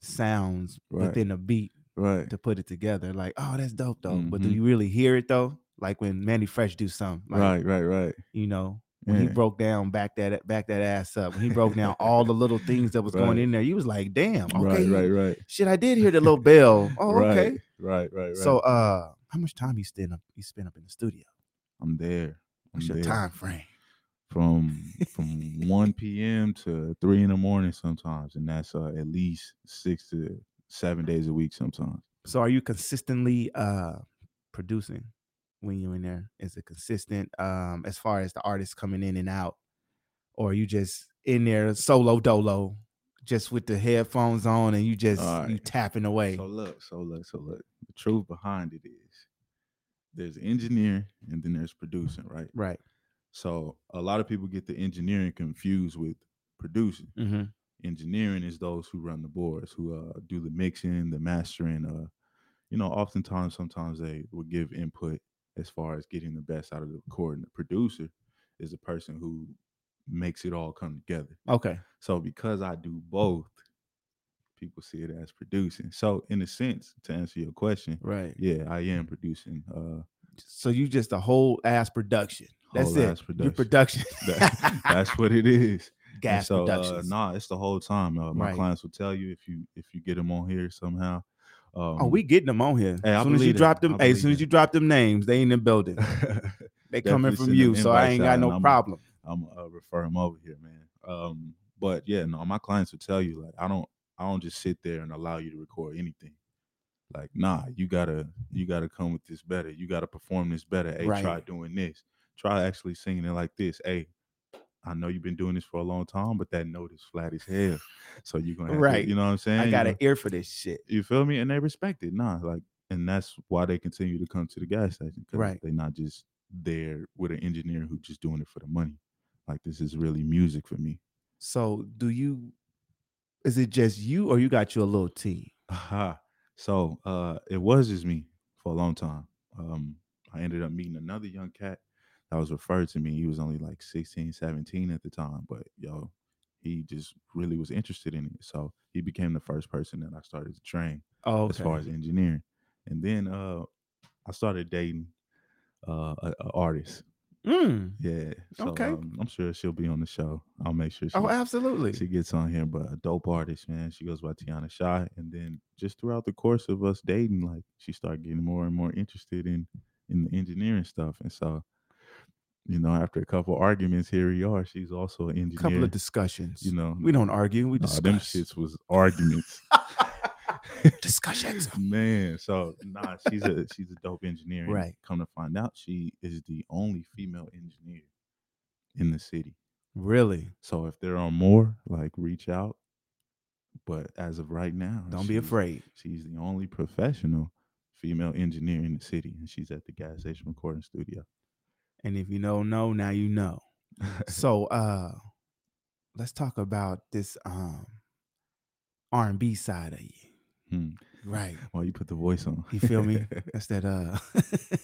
sounds 0.00 0.78
Right. 0.90 1.08
within 1.08 1.30
a 1.30 1.36
beat 1.36 1.72
right. 1.96 2.28
to 2.30 2.38
put 2.38 2.58
it 2.58 2.66
together. 2.66 3.12
Like, 3.12 3.34
oh, 3.36 3.56
that's 3.56 3.72
dope 3.72 4.02
though. 4.02 4.16
But 4.22 4.42
do 4.42 4.48
Mhm. 4.48 4.54
you 4.54 4.64
really 4.64 4.88
hear 4.88 5.16
it 5.16 5.28
though? 5.28 5.58
Like 5.78 6.00
when 6.00 6.24
Mannie 6.24 6.46
Fresh 6.46 6.76
do 6.76 6.88
something, 6.88 7.30
like, 7.30 7.40
right, 7.40 7.64
right, 7.64 7.82
right. 7.82 8.14
You 8.32 8.46
know, 8.46 8.80
when 9.04 9.20
he 9.20 9.28
broke 9.28 9.58
down, 9.58 9.90
back 9.90 10.14
that 10.16 10.46
back 10.46 10.66
that 10.68 10.82
ass 10.82 11.16
up. 11.16 11.34
When 11.34 11.42
he 11.42 11.48
broke 11.50 11.74
down 11.74 11.94
all 11.98 12.24
the 12.24 12.34
little 12.34 12.58
things 12.58 12.90
that 12.92 13.02
was 13.02 13.14
going 13.14 13.38
in 13.38 13.50
there, 13.50 13.62
you 13.62 13.74
was 13.74 13.86
like, 13.86 14.12
damn, 14.12 14.44
okay, 14.46 14.86
Right, 14.86 14.88
right, 14.88 15.08
right. 15.08 15.38
shit, 15.46 15.66
I 15.68 15.76
did 15.76 15.96
hear 15.98 16.10
the 16.10 16.20
little 16.20 16.36
bell. 16.36 16.92
Oh, 16.98 17.12
right, 17.12 17.30
okay. 17.38 17.58
Right, 17.78 18.12
right, 18.12 18.28
right. 18.28 18.36
So, 18.36 18.58
uh, 18.58 19.12
how 19.28 19.38
much 19.38 19.54
time 19.54 19.78
you 19.78 19.84
spend 19.84 20.12
up? 20.12 20.20
You 20.34 20.42
spend 20.42 20.68
up 20.68 20.76
in 20.76 20.82
the 20.82 20.90
studio? 20.90 21.24
I'm 21.80 21.96
there. 21.96 22.38
I'm 22.74 22.78
What's 22.78 22.88
your 22.88 22.96
there. 22.96 23.04
time 23.04 23.30
frame? 23.30 23.62
from 24.30 24.84
from 25.08 25.66
1 25.68 25.92
p.m. 25.94 26.54
to 26.54 26.94
3 27.00 27.22
in 27.24 27.30
the 27.30 27.36
morning 27.36 27.72
sometimes, 27.72 28.36
and 28.36 28.48
that's 28.48 28.74
uh, 28.76 28.92
at 28.96 29.08
least 29.08 29.54
six 29.66 30.08
to 30.10 30.40
seven 30.68 31.04
days 31.04 31.26
a 31.26 31.32
week 31.32 31.52
sometimes. 31.52 32.00
So 32.26 32.38
are 32.40 32.48
you 32.48 32.60
consistently 32.60 33.50
uh 33.54 33.94
producing 34.52 35.04
when 35.60 35.80
you're 35.80 35.96
in 35.96 36.02
there? 36.02 36.30
Is 36.38 36.56
it 36.56 36.64
consistent 36.64 37.28
um 37.40 37.82
as 37.86 37.98
far 37.98 38.20
as 38.20 38.32
the 38.32 38.40
artists 38.42 38.74
coming 38.74 39.02
in 39.02 39.16
and 39.16 39.28
out? 39.28 39.56
Or 40.34 40.50
are 40.50 40.54
you 40.54 40.66
just 40.66 41.06
in 41.24 41.44
there 41.44 41.74
solo 41.74 42.20
dolo, 42.20 42.76
just 43.24 43.50
with 43.50 43.66
the 43.66 43.78
headphones 43.78 44.46
on 44.46 44.74
and 44.74 44.84
you 44.86 44.94
just 44.94 45.22
you 45.48 45.58
tapping 45.58 46.04
away? 46.04 46.36
So 46.36 46.46
look, 46.46 46.80
so 46.82 46.98
look, 47.00 47.26
so 47.26 47.38
look. 47.38 47.62
The 47.88 47.92
truth 47.94 48.28
behind 48.28 48.72
it 48.74 48.82
is 48.86 49.09
there's 50.14 50.38
engineer 50.38 51.06
and 51.30 51.42
then 51.42 51.52
there's 51.52 51.72
producing, 51.72 52.24
right? 52.26 52.48
right. 52.54 52.80
So 53.32 53.76
a 53.94 54.00
lot 54.00 54.20
of 54.20 54.28
people 54.28 54.46
get 54.46 54.66
the 54.66 54.76
engineering 54.76 55.32
confused 55.32 55.96
with 55.96 56.16
producing. 56.58 57.08
Mm-hmm. 57.18 57.44
engineering 57.84 58.42
is 58.42 58.58
those 58.58 58.88
who 58.88 59.00
run 59.00 59.22
the 59.22 59.28
boards, 59.28 59.72
who 59.72 59.94
uh, 59.96 60.12
do 60.26 60.40
the 60.40 60.50
mixing, 60.50 61.10
the 61.10 61.18
mastering. 61.18 61.84
Uh, 61.86 62.06
you 62.70 62.78
know, 62.78 62.88
oftentimes, 62.88 63.54
sometimes 63.54 63.98
they 63.98 64.24
will 64.32 64.44
give 64.44 64.72
input 64.72 65.20
as 65.58 65.68
far 65.70 65.94
as 65.96 66.06
getting 66.06 66.34
the 66.34 66.42
best 66.42 66.72
out 66.72 66.82
of 66.82 66.88
the 66.88 67.00
recording. 67.06 67.42
The 67.42 67.50
producer 67.54 68.08
is 68.58 68.70
the 68.72 68.78
person 68.78 69.16
who 69.18 69.46
makes 70.08 70.44
it 70.44 70.52
all 70.52 70.72
come 70.72 71.02
together. 71.06 71.36
Okay. 71.48 71.78
So 72.00 72.18
because 72.20 72.62
I 72.62 72.74
do 72.74 73.00
both, 73.08 73.46
people 74.60 74.82
see 74.82 74.98
it 74.98 75.10
as 75.10 75.32
producing. 75.32 75.90
So 75.90 76.24
in 76.28 76.42
a 76.42 76.46
sense, 76.46 76.94
to 77.04 77.12
answer 77.14 77.40
your 77.40 77.52
question, 77.52 77.98
Right. 78.02 78.34
yeah, 78.38 78.64
I 78.68 78.80
am 78.80 79.06
producing. 79.06 79.64
Uh, 79.74 80.02
So 80.36 80.70
you 80.70 80.86
just 80.88 81.12
a 81.12 81.18
whole 81.18 81.58
ass 81.64 81.90
production. 81.90 82.46
That's 82.72 82.88
whole 82.94 82.98
it. 83.02 83.08
ass 83.10 83.22
You 83.38 83.50
production. 83.50 84.04
That- 84.26 84.80
that's 84.84 85.18
what 85.18 85.32
it 85.32 85.46
is. 85.46 85.90
Gas 86.20 86.48
so, 86.48 86.66
uh, 86.66 87.02
nah, 87.06 87.32
it's 87.32 87.46
the 87.46 87.56
whole 87.56 87.80
time. 87.80 88.18
Uh, 88.18 88.32
my 88.34 88.46
Right. 88.46 88.54
clients 88.54 88.82
will 88.82 88.90
tell 88.90 89.14
you 89.14 89.32
if 89.32 89.48
you 89.48 89.66
if 89.74 89.86
you 89.94 90.00
get 90.02 90.16
them 90.16 90.30
on 90.30 90.48
here 90.48 90.68
somehow. 90.70 91.22
Um, 91.74 91.98
oh, 92.02 92.06
we 92.08 92.22
getting 92.22 92.46
them 92.46 92.60
on 92.60 92.76
here. 92.78 92.98
Hey, 93.02 93.14
as 93.14 93.22
soon 93.22 93.34
as 93.36 93.46
you 93.46 93.52
that. 93.52 93.58
drop 93.58 93.80
them, 93.80 93.98
hey, 93.98 94.10
as 94.10 94.20
soon 94.20 94.32
as 94.32 94.40
you 94.40 94.46
drop 94.46 94.72
them 94.72 94.86
names, 94.88 95.24
they 95.24 95.36
ain't 95.36 95.50
in 95.52 95.58
the 95.58 95.64
building. 95.64 95.96
They 96.90 97.00
coming 97.00 97.36
from 97.36 97.54
you, 97.54 97.76
so 97.76 97.92
I 97.92 98.08
ain't 98.08 98.22
got 98.22 98.38
no 98.40 98.50
I'm- 98.50 98.60
problem. 98.62 98.98
I'm 99.24 99.46
uh, 99.56 99.68
refer 99.68 100.02
them 100.02 100.16
over 100.16 100.36
here, 100.44 100.58
man. 100.60 100.82
Um, 101.06 101.54
but 101.80 102.02
yeah, 102.06 102.24
no, 102.24 102.44
my 102.44 102.58
clients 102.58 102.90
will 102.92 102.98
tell 102.98 103.22
you 103.22 103.40
like 103.44 103.54
I 103.58 103.68
don't 103.68 103.88
I 104.20 104.24
don't 104.24 104.42
just 104.42 104.58
sit 104.60 104.78
there 104.84 105.00
and 105.00 105.12
allow 105.12 105.38
you 105.38 105.50
to 105.50 105.56
record 105.56 105.96
anything. 105.96 106.32
Like, 107.16 107.30
nah, 107.34 107.64
you 107.74 107.88
gotta 107.88 108.28
you 108.52 108.66
gotta 108.66 108.88
come 108.88 109.12
with 109.14 109.24
this 109.24 109.42
better. 109.42 109.70
You 109.70 109.88
gotta 109.88 110.06
perform 110.06 110.50
this 110.50 110.62
better. 110.62 110.92
Hey, 110.92 111.06
try 111.06 111.22
Right. 111.22 111.44
doing 111.46 111.74
this. 111.74 112.04
Try 112.36 112.64
actually 112.64 112.94
singing 112.94 113.24
it 113.24 113.32
like 113.32 113.56
this. 113.56 113.80
Hey, 113.84 114.08
I 114.84 114.94
know 114.94 115.08
you've 115.08 115.22
been 115.22 115.36
doing 115.36 115.54
this 115.54 115.64
for 115.64 115.80
a 115.80 115.82
long 115.82 116.06
time, 116.06 116.38
but 116.38 116.50
that 116.50 116.66
note 116.66 116.92
is 116.92 117.02
flat 117.02 117.32
as 117.34 117.42
hell. 117.44 117.78
So 118.22 118.38
you're 118.38 118.54
gonna 118.56 118.68
have 118.68 118.76
to- 118.76 118.80
Right. 118.82 119.08
you 119.08 119.14
know 119.14 119.24
what 119.24 119.32
I'm 119.32 119.38
saying? 119.38 119.60
I 119.60 119.64
You 119.64 119.70
got 119.70 119.84
know? 119.86 119.90
an 119.92 119.96
ear 120.00 120.14
for 120.16 120.30
this 120.30 120.48
shit. 120.50 120.82
You 120.86 121.02
feel 121.02 121.24
me? 121.24 121.38
And 121.38 121.50
they 121.50 121.58
respect 121.58 122.02
it. 122.02 122.12
Nah, 122.12 122.38
like, 122.42 122.62
and 122.90 123.08
that's 123.08 123.34
why 123.48 123.64
they 123.66 123.78
continue 123.78 124.18
to 124.18 124.26
come 124.26 124.46
to 124.46 124.60
the 124.60 124.66
gas 124.66 124.94
station. 124.96 125.24
Right. 125.32 125.58
They're 125.62 125.72
not 125.72 125.94
just 125.94 126.24
there 126.50 127.06
with 127.16 127.30
an 127.32 127.38
engineer 127.40 127.80
who 127.86 127.98
just 128.00 128.20
doing 128.20 128.40
it 128.40 128.48
for 128.48 128.58
the 128.60 128.66
money. 128.66 128.98
Like 129.48 129.62
this 129.64 129.80
is 129.80 129.96
really 129.96 130.22
music 130.22 130.66
for 130.68 130.76
me. 130.76 131.00
So 131.38 131.82
do 131.96 132.08
you? 132.08 132.52
Is 133.44 133.58
it 133.58 133.70
just 133.70 133.98
you, 133.98 134.30
or 134.30 134.38
you 134.38 134.48
got 134.48 134.74
you 134.74 134.82
a 134.82 134.84
little 134.84 135.08
team? 135.08 135.50
Aha. 135.68 136.20
So 136.56 136.98
uh 137.04 137.38
it 137.50 137.56
was 137.58 137.88
just 137.88 138.04
me 138.04 138.28
for 138.56 138.72
a 138.72 138.76
long 138.76 138.94
time. 138.94 139.28
Um 139.58 139.96
I 140.32 140.40
ended 140.40 140.62
up 140.62 140.72
meeting 140.72 140.96
another 140.96 141.26
young 141.26 141.50
cat 141.50 141.80
that 142.30 142.36
was 142.36 142.52
referred 142.52 142.88
to 142.90 143.00
me. 143.00 143.14
He 143.14 143.26
was 143.26 143.38
only 143.38 143.58
like 143.58 143.82
16, 143.82 144.32
17 144.32 144.90
at 144.90 145.02
the 145.02 145.10
time, 145.10 145.46
but 145.48 145.66
yo, 145.78 146.12
he 146.60 146.82
just 146.82 147.14
really 147.34 147.56
was 147.56 147.70
interested 147.70 148.14
in 148.14 148.26
it. 148.26 148.44
So 148.44 148.72
he 148.92 149.00
became 149.00 149.32
the 149.32 149.40
first 149.40 149.70
person 149.70 150.00
that 150.00 150.14
I 150.14 150.20
started 150.20 150.54
to 150.54 150.60
train. 150.62 151.02
Oh, 151.24 151.48
as 151.48 151.58
far 151.58 151.78
as 151.78 151.86
engineering. 151.86 152.42
And 152.86 153.02
then 153.02 153.26
uh 153.28 153.62
I 154.26 154.32
started 154.32 154.70
dating 154.70 155.08
uh 155.88 156.14
a, 156.22 156.34
a 156.40 156.50
artist. 156.54 157.04
Mm. 157.46 157.92
Yeah. 158.00 158.34
So 158.54 158.68
Okay. 158.68 158.84
um, 158.84 159.16
I'm 159.18 159.26
sure 159.26 159.52
she'll 159.54 159.72
be 159.72 159.88
on 159.88 160.00
the 160.00 160.06
show. 160.06 160.42
I'll 160.64 160.74
make 160.74 160.92
sure 160.92 161.08
she 161.08 161.16
oh, 161.16 161.28
absolutely. 161.28 161.94
she 161.94 162.06
gets 162.06 162.34
on 162.34 162.52
here, 162.52 162.66
but 162.66 162.92
a 162.92 162.96
dope 162.96 163.28
artist, 163.28 163.68
man. 163.68 163.90
She 163.90 164.04
goes 164.04 164.20
by 164.20 164.32
Tiana 164.34 164.70
Shy. 164.70 165.08
And 165.16 165.32
then 165.32 165.60
just 165.78 165.98
throughout 165.98 166.26
the 166.26 166.32
course 166.32 166.66
of 166.68 166.84
us 166.84 167.00
dating, 167.04 167.40
like 167.40 167.62
she 167.78 167.92
started 167.92 168.22
getting 168.24 168.44
more 168.44 168.66
and 168.66 168.74
more 168.74 168.92
interested 168.92 169.46
in 169.46 169.66
in 170.10 170.24
the 170.24 170.36
engineering 170.36 170.84
stuff. 170.84 171.16
And 171.22 171.32
so, 171.32 171.62
you 172.66 172.78
know, 172.78 172.90
after 172.90 173.20
a 173.20 173.26
couple 173.26 173.56
arguments, 173.56 174.10
here 174.10 174.28
we 174.28 174.44
are. 174.44 174.64
She's 174.66 174.92
also 174.92 175.28
an 175.30 175.38
A 175.38 175.40
engineer. 175.40 175.58
couple 175.58 175.84
of 175.84 175.90
discussions. 175.90 176.62
you 176.62 176.72
know, 176.74 176.96
we 177.00 177.10
don't 177.12 177.30
argue. 177.30 177.68
We 177.68 177.78
discuss. 177.78 178.00
them 178.00 178.18
shits 178.18 178.54
was 178.56 178.76
arguments. 178.90 179.60
Discussions. 181.02 181.68
Man, 181.78 182.38
so 182.38 182.74
nah, 182.82 183.16
she's 183.28 183.42
a 183.44 183.66
she's 183.74 183.90
a 183.90 183.96
dope 184.02 184.24
engineer. 184.24 184.64
and 184.64 184.72
Right. 184.72 184.94
Come 185.06 185.18
to 185.20 185.26
find 185.34 185.56
out, 185.58 185.72
she 185.74 186.12
is 186.22 186.42
the 186.46 186.64
only 186.70 187.04
female 187.16 187.48
engineer 187.54 188.02
in 188.96 189.10
the 189.10 189.18
city. 189.18 189.56
Really? 189.94 190.52
So 190.60 190.86
if 190.86 190.98
there 191.00 191.16
are 191.16 191.30
more, 191.30 191.76
like 191.88 192.12
reach 192.16 192.48
out. 192.48 192.76
But 193.86 194.08
as 194.16 194.38
of 194.38 194.50
right 194.50 194.74
now, 194.74 195.04
Don't 195.08 195.26
be 195.28 195.34
she's- 195.34 195.44
afraid. 195.44 195.82
She's 195.94 196.24
the 196.24 196.36
only 196.38 196.66
professional 196.66 197.52
female 197.98 198.32
engineer 198.34 198.82
in 198.84 198.94
the 198.98 199.04
city, 199.04 199.34
and 199.38 199.48
she's 199.48 199.70
at 199.70 199.84
the 199.84 199.92
gas 199.92 200.20
station 200.20 200.46
recording 200.48 200.82
studio. 200.82 201.22
And 202.02 202.16
if 202.16 202.28
you 202.30 202.38
don't 202.38 202.70
know, 202.70 202.92
now 202.92 203.10
you 203.10 203.28
know. 203.28 203.60
so 204.28 204.66
uh 204.66 205.12
let's 206.16 206.32
talk 206.32 206.56
about 206.58 207.00
this 207.12 207.36
um 207.44 207.86
R&B 209.12 209.54
side 209.54 209.92
of 209.92 210.00
you. 210.00 210.29
Hmm. 210.70 210.90
Right. 211.24 211.56
Well, 211.72 211.84
you 211.84 211.92
put 211.92 212.08
the 212.08 212.14
voice 212.14 212.46
on. 212.46 212.64
You 212.70 212.80
feel 212.80 213.02
me? 213.02 213.26
That's 213.52 213.66
that 213.66 213.84
uh 213.84 214.18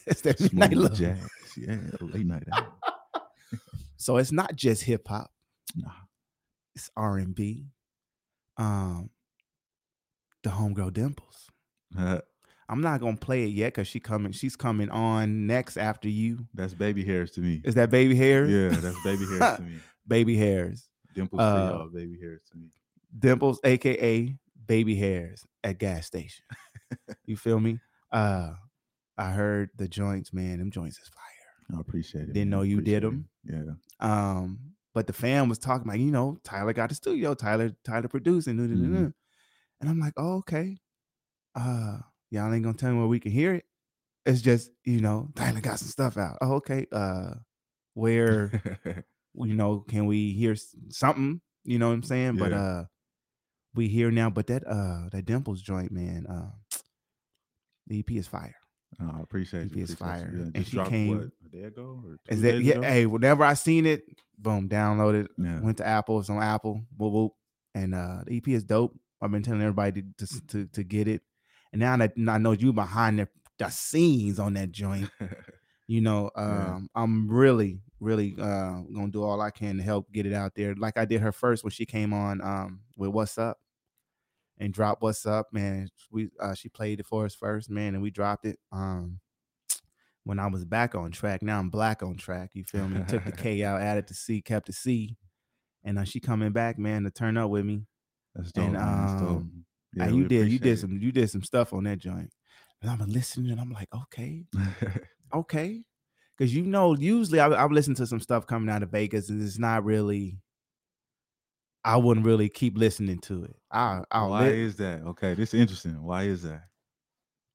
that's 0.06 0.20
that 0.22 0.38
Smooth 0.38 0.52
midnight 0.52 0.76
love. 0.76 0.94
jazz. 0.94 1.18
Yeah, 1.56 1.76
late 2.00 2.26
night. 2.26 2.44
So 3.98 4.18
it's 4.18 4.30
not 4.32 4.54
just 4.54 4.82
hip 4.82 5.08
hop, 5.08 5.30
Nah. 5.74 5.90
it's 6.74 6.90
R&B. 6.96 7.66
Um 8.58 9.10
the 10.42 10.50
homegirl 10.50 10.92
Dimples. 10.92 11.50
I'm 12.68 12.80
not 12.82 13.00
gonna 13.00 13.16
play 13.16 13.44
it 13.44 13.50
yet 13.50 13.72
because 13.74 13.88
she 13.88 14.00
coming. 14.00 14.32
She's 14.32 14.54
coming 14.56 14.90
on 14.90 15.46
next 15.46 15.76
after 15.76 16.08
you. 16.08 16.46
that's 16.52 16.74
baby 16.74 17.04
hairs 17.04 17.30
to 17.32 17.40
me. 17.40 17.62
Is 17.64 17.74
that 17.76 17.90
baby 17.90 18.14
hairs? 18.14 18.50
Yeah, 18.50 18.78
that's 18.80 19.02
baby 19.02 19.24
hairs 19.26 19.56
to 19.56 19.62
me. 19.62 19.76
baby 20.06 20.36
hairs. 20.36 20.88
Dimples 21.14 21.40
Uh, 21.40 21.54
for 21.70 21.74
y'all, 21.76 21.88
baby 21.88 22.18
hairs 22.20 22.42
to 22.52 22.58
me. 22.58 22.66
Dimples, 23.18 23.58
aka 23.64 24.36
baby 24.66 24.94
hairs 24.96 25.44
at 25.64 25.78
gas 25.78 26.06
station. 26.06 26.44
you 27.26 27.36
feel 27.36 27.60
me? 27.60 27.78
Uh 28.12 28.52
I 29.18 29.30
heard 29.30 29.70
the 29.76 29.88
joints, 29.88 30.32
man. 30.32 30.58
Them 30.58 30.70
joints 30.70 30.98
is 30.98 31.08
fire. 31.08 31.76
I 31.78 31.80
appreciate 31.80 32.22
it. 32.28 32.34
Didn't 32.34 32.50
man. 32.50 32.58
know 32.58 32.62
you 32.62 32.80
did 32.82 33.02
them. 33.02 33.28
it. 33.46 33.54
Yeah. 33.54 33.72
Um, 34.00 34.58
but 34.94 35.06
the 35.06 35.12
fam 35.14 35.48
was 35.48 35.58
talking 35.58 35.88
like, 35.88 36.00
you 36.00 36.10
know, 36.10 36.38
Tyler 36.44 36.72
got 36.74 36.90
the 36.90 36.94
studio, 36.94 37.34
Tyler, 37.34 37.72
Tyler 37.84 38.08
producing, 38.08 38.56
Mhm. 38.58 39.12
and 39.80 39.90
I'm 39.90 39.98
like, 39.98 40.12
oh, 40.18 40.36
okay. 40.36 40.78
Uh, 41.54 41.98
y'all 42.30 42.52
ain't 42.52 42.62
gonna 42.62 42.76
tell 42.76 42.92
me 42.92 42.98
where 42.98 43.06
we 43.06 43.18
can 43.20 43.32
hear 43.32 43.54
it. 43.54 43.64
It's 44.26 44.42
just, 44.42 44.70
you 44.84 45.00
know, 45.00 45.30
Tyler 45.34 45.60
got 45.60 45.78
some 45.78 45.88
stuff 45.88 46.16
out. 46.18 46.36
Oh, 46.42 46.54
okay. 46.56 46.86
Uh, 46.92 47.34
where 47.94 48.50
you 49.34 49.54
know, 49.54 49.80
can 49.88 50.06
we 50.06 50.32
hear 50.32 50.56
something? 50.90 51.40
You 51.64 51.78
know 51.78 51.88
what 51.88 51.94
I'm 51.94 52.02
saying? 52.02 52.36
But 52.36 52.52
uh, 52.52 52.84
we 53.76 53.88
here 53.88 54.10
now. 54.10 54.30
But 54.30 54.46
that 54.48 54.66
uh, 54.66 55.08
that 55.12 55.24
Dimples 55.26 55.62
joint, 55.62 55.92
man. 55.92 56.26
Uh, 56.28 56.50
the 57.86 58.00
EP 58.00 58.10
is 58.12 58.26
fire. 58.26 58.54
Oh, 59.00 59.10
I 59.18 59.20
appreciate 59.22 59.64
it. 59.64 59.72
EP 59.72 59.76
you. 59.76 59.82
is 59.84 59.90
you. 59.90 59.96
fire. 59.96 60.32
Yeah, 60.34 60.50
And 60.54 60.66
she 60.66 60.82
came- 60.84 61.08
what, 61.18 61.26
a 61.44 61.48
day 61.56 61.62
ago 61.64 62.02
or 62.04 62.18
Is 62.28 62.40
that 62.42 62.60
yeah? 62.62 62.74
ago? 62.74 62.82
Hey, 62.82 63.06
whenever 63.06 63.44
I 63.44 63.54
seen 63.54 63.86
it, 63.86 64.02
boom, 64.38 64.68
downloaded. 64.68 65.28
Yeah. 65.38 65.60
went 65.60 65.76
to 65.78 65.86
Apple. 65.86 66.18
It's 66.20 66.30
on 66.30 66.42
Apple. 66.42 66.82
Whoop, 66.96 67.12
whoop. 67.12 67.32
And 67.74 67.94
uh, 67.94 68.22
the 68.26 68.36
EP 68.38 68.48
is 68.48 68.64
dope. 68.64 68.96
I've 69.20 69.30
been 69.30 69.42
telling 69.42 69.60
everybody 69.62 70.02
to 70.18 70.26
to, 70.26 70.46
to, 70.48 70.66
to 70.66 70.84
get 70.84 71.08
it. 71.08 71.22
And 71.72 71.80
now 71.80 71.96
that 71.98 72.12
I 72.28 72.38
know 72.38 72.52
you 72.52 72.72
behind 72.72 73.18
the, 73.18 73.28
the 73.58 73.68
scenes 73.70 74.38
on 74.38 74.54
that 74.54 74.70
joint, 74.72 75.10
you 75.86 76.00
know, 76.00 76.30
Yeah. 76.36 76.74
um, 76.76 76.88
I'm 76.94 77.28
really, 77.28 77.80
really 78.00 78.34
uh, 78.38 78.80
gonna 78.94 79.08
do 79.10 79.22
all 79.22 79.40
I 79.42 79.50
can 79.50 79.76
to 79.76 79.82
help 79.82 80.10
get 80.12 80.26
it 80.26 80.32
out 80.32 80.54
there. 80.54 80.74
Like 80.74 80.96
I 80.96 81.04
did 81.04 81.20
her 81.20 81.32
first 81.32 81.64
when 81.64 81.70
she 81.70 81.84
came 81.86 82.12
on 82.14 82.40
um, 82.40 82.80
with 82.96 83.10
What's 83.10 83.36
Up 83.36 83.58
and 84.58 84.72
dropped 84.72 85.02
What's 85.02 85.26
Up, 85.26 85.46
man. 85.52 85.88
We 86.10 86.30
uh, 86.40 86.54
she 86.54 86.68
played 86.68 87.00
it 87.00 87.06
for 87.06 87.24
us 87.24 87.34
first, 87.34 87.70
man, 87.70 87.94
and 87.94 88.02
we 88.02 88.10
dropped 88.10 88.44
it. 88.44 88.58
Um, 88.72 89.20
when 90.24 90.38
I 90.38 90.46
was 90.46 90.64
back 90.64 90.94
on 90.94 91.10
track, 91.10 91.42
now 91.42 91.58
I'm 91.58 91.70
black 91.70 92.02
on 92.02 92.16
track. 92.16 92.50
You 92.54 92.64
feel 92.64 92.88
me? 92.88 93.02
Took 93.08 93.24
the 93.24 93.32
K 93.36 93.62
out, 93.62 93.80
added 93.80 94.08
the 94.08 94.14
C, 94.14 94.40
kept 94.40 94.66
the 94.66 94.72
C, 94.72 95.16
and 95.84 95.98
uh, 95.98 96.04
she 96.04 96.20
coming 96.20 96.52
back, 96.52 96.78
man, 96.78 97.04
to 97.04 97.10
turn 97.10 97.36
up 97.36 97.50
with 97.50 97.64
me. 97.64 97.86
That's 98.34 98.52
dope. 98.52 98.64
and, 98.64 98.74
man. 98.74 99.06
That's 99.06 99.20
dope. 99.20 99.30
um, 99.30 99.64
Yeah, 99.94 100.04
and 100.04 100.16
you 100.16 100.28
did, 100.28 100.48
you 100.48 100.58
did 100.58 100.78
some, 100.78 100.98
you 100.98 101.12
did 101.12 101.30
some 101.30 101.42
stuff 101.42 101.72
on 101.72 101.84
that 101.84 101.98
joint. 101.98 102.30
And 102.82 102.90
I'm 102.90 102.98
listening, 103.08 103.50
and 103.52 103.60
I'm 103.60 103.72
like, 103.72 103.88
okay, 103.94 104.44
okay, 105.34 105.82
because 106.36 106.54
you 106.54 106.62
know, 106.62 106.94
usually 106.94 107.40
I, 107.40 107.48
I've 107.64 107.72
listened 107.72 107.96
to 107.98 108.06
some 108.06 108.20
stuff 108.20 108.46
coming 108.46 108.68
out 108.68 108.82
of 108.82 108.90
Vegas, 108.90 109.30
and 109.30 109.42
it's 109.42 109.58
not 109.58 109.84
really. 109.84 110.38
I 111.86 111.96
wouldn't 111.96 112.26
really 112.26 112.48
keep 112.48 112.76
listening 112.76 113.20
to 113.20 113.44
it. 113.44 113.56
I, 113.70 114.02
I'll 114.10 114.30
Why 114.30 114.48
li- 114.48 114.60
is 114.62 114.76
that? 114.76 115.02
Okay, 115.02 115.34
this 115.34 115.54
is 115.54 115.60
interesting. 115.60 116.02
Why 116.02 116.24
is 116.24 116.42
that? 116.42 116.64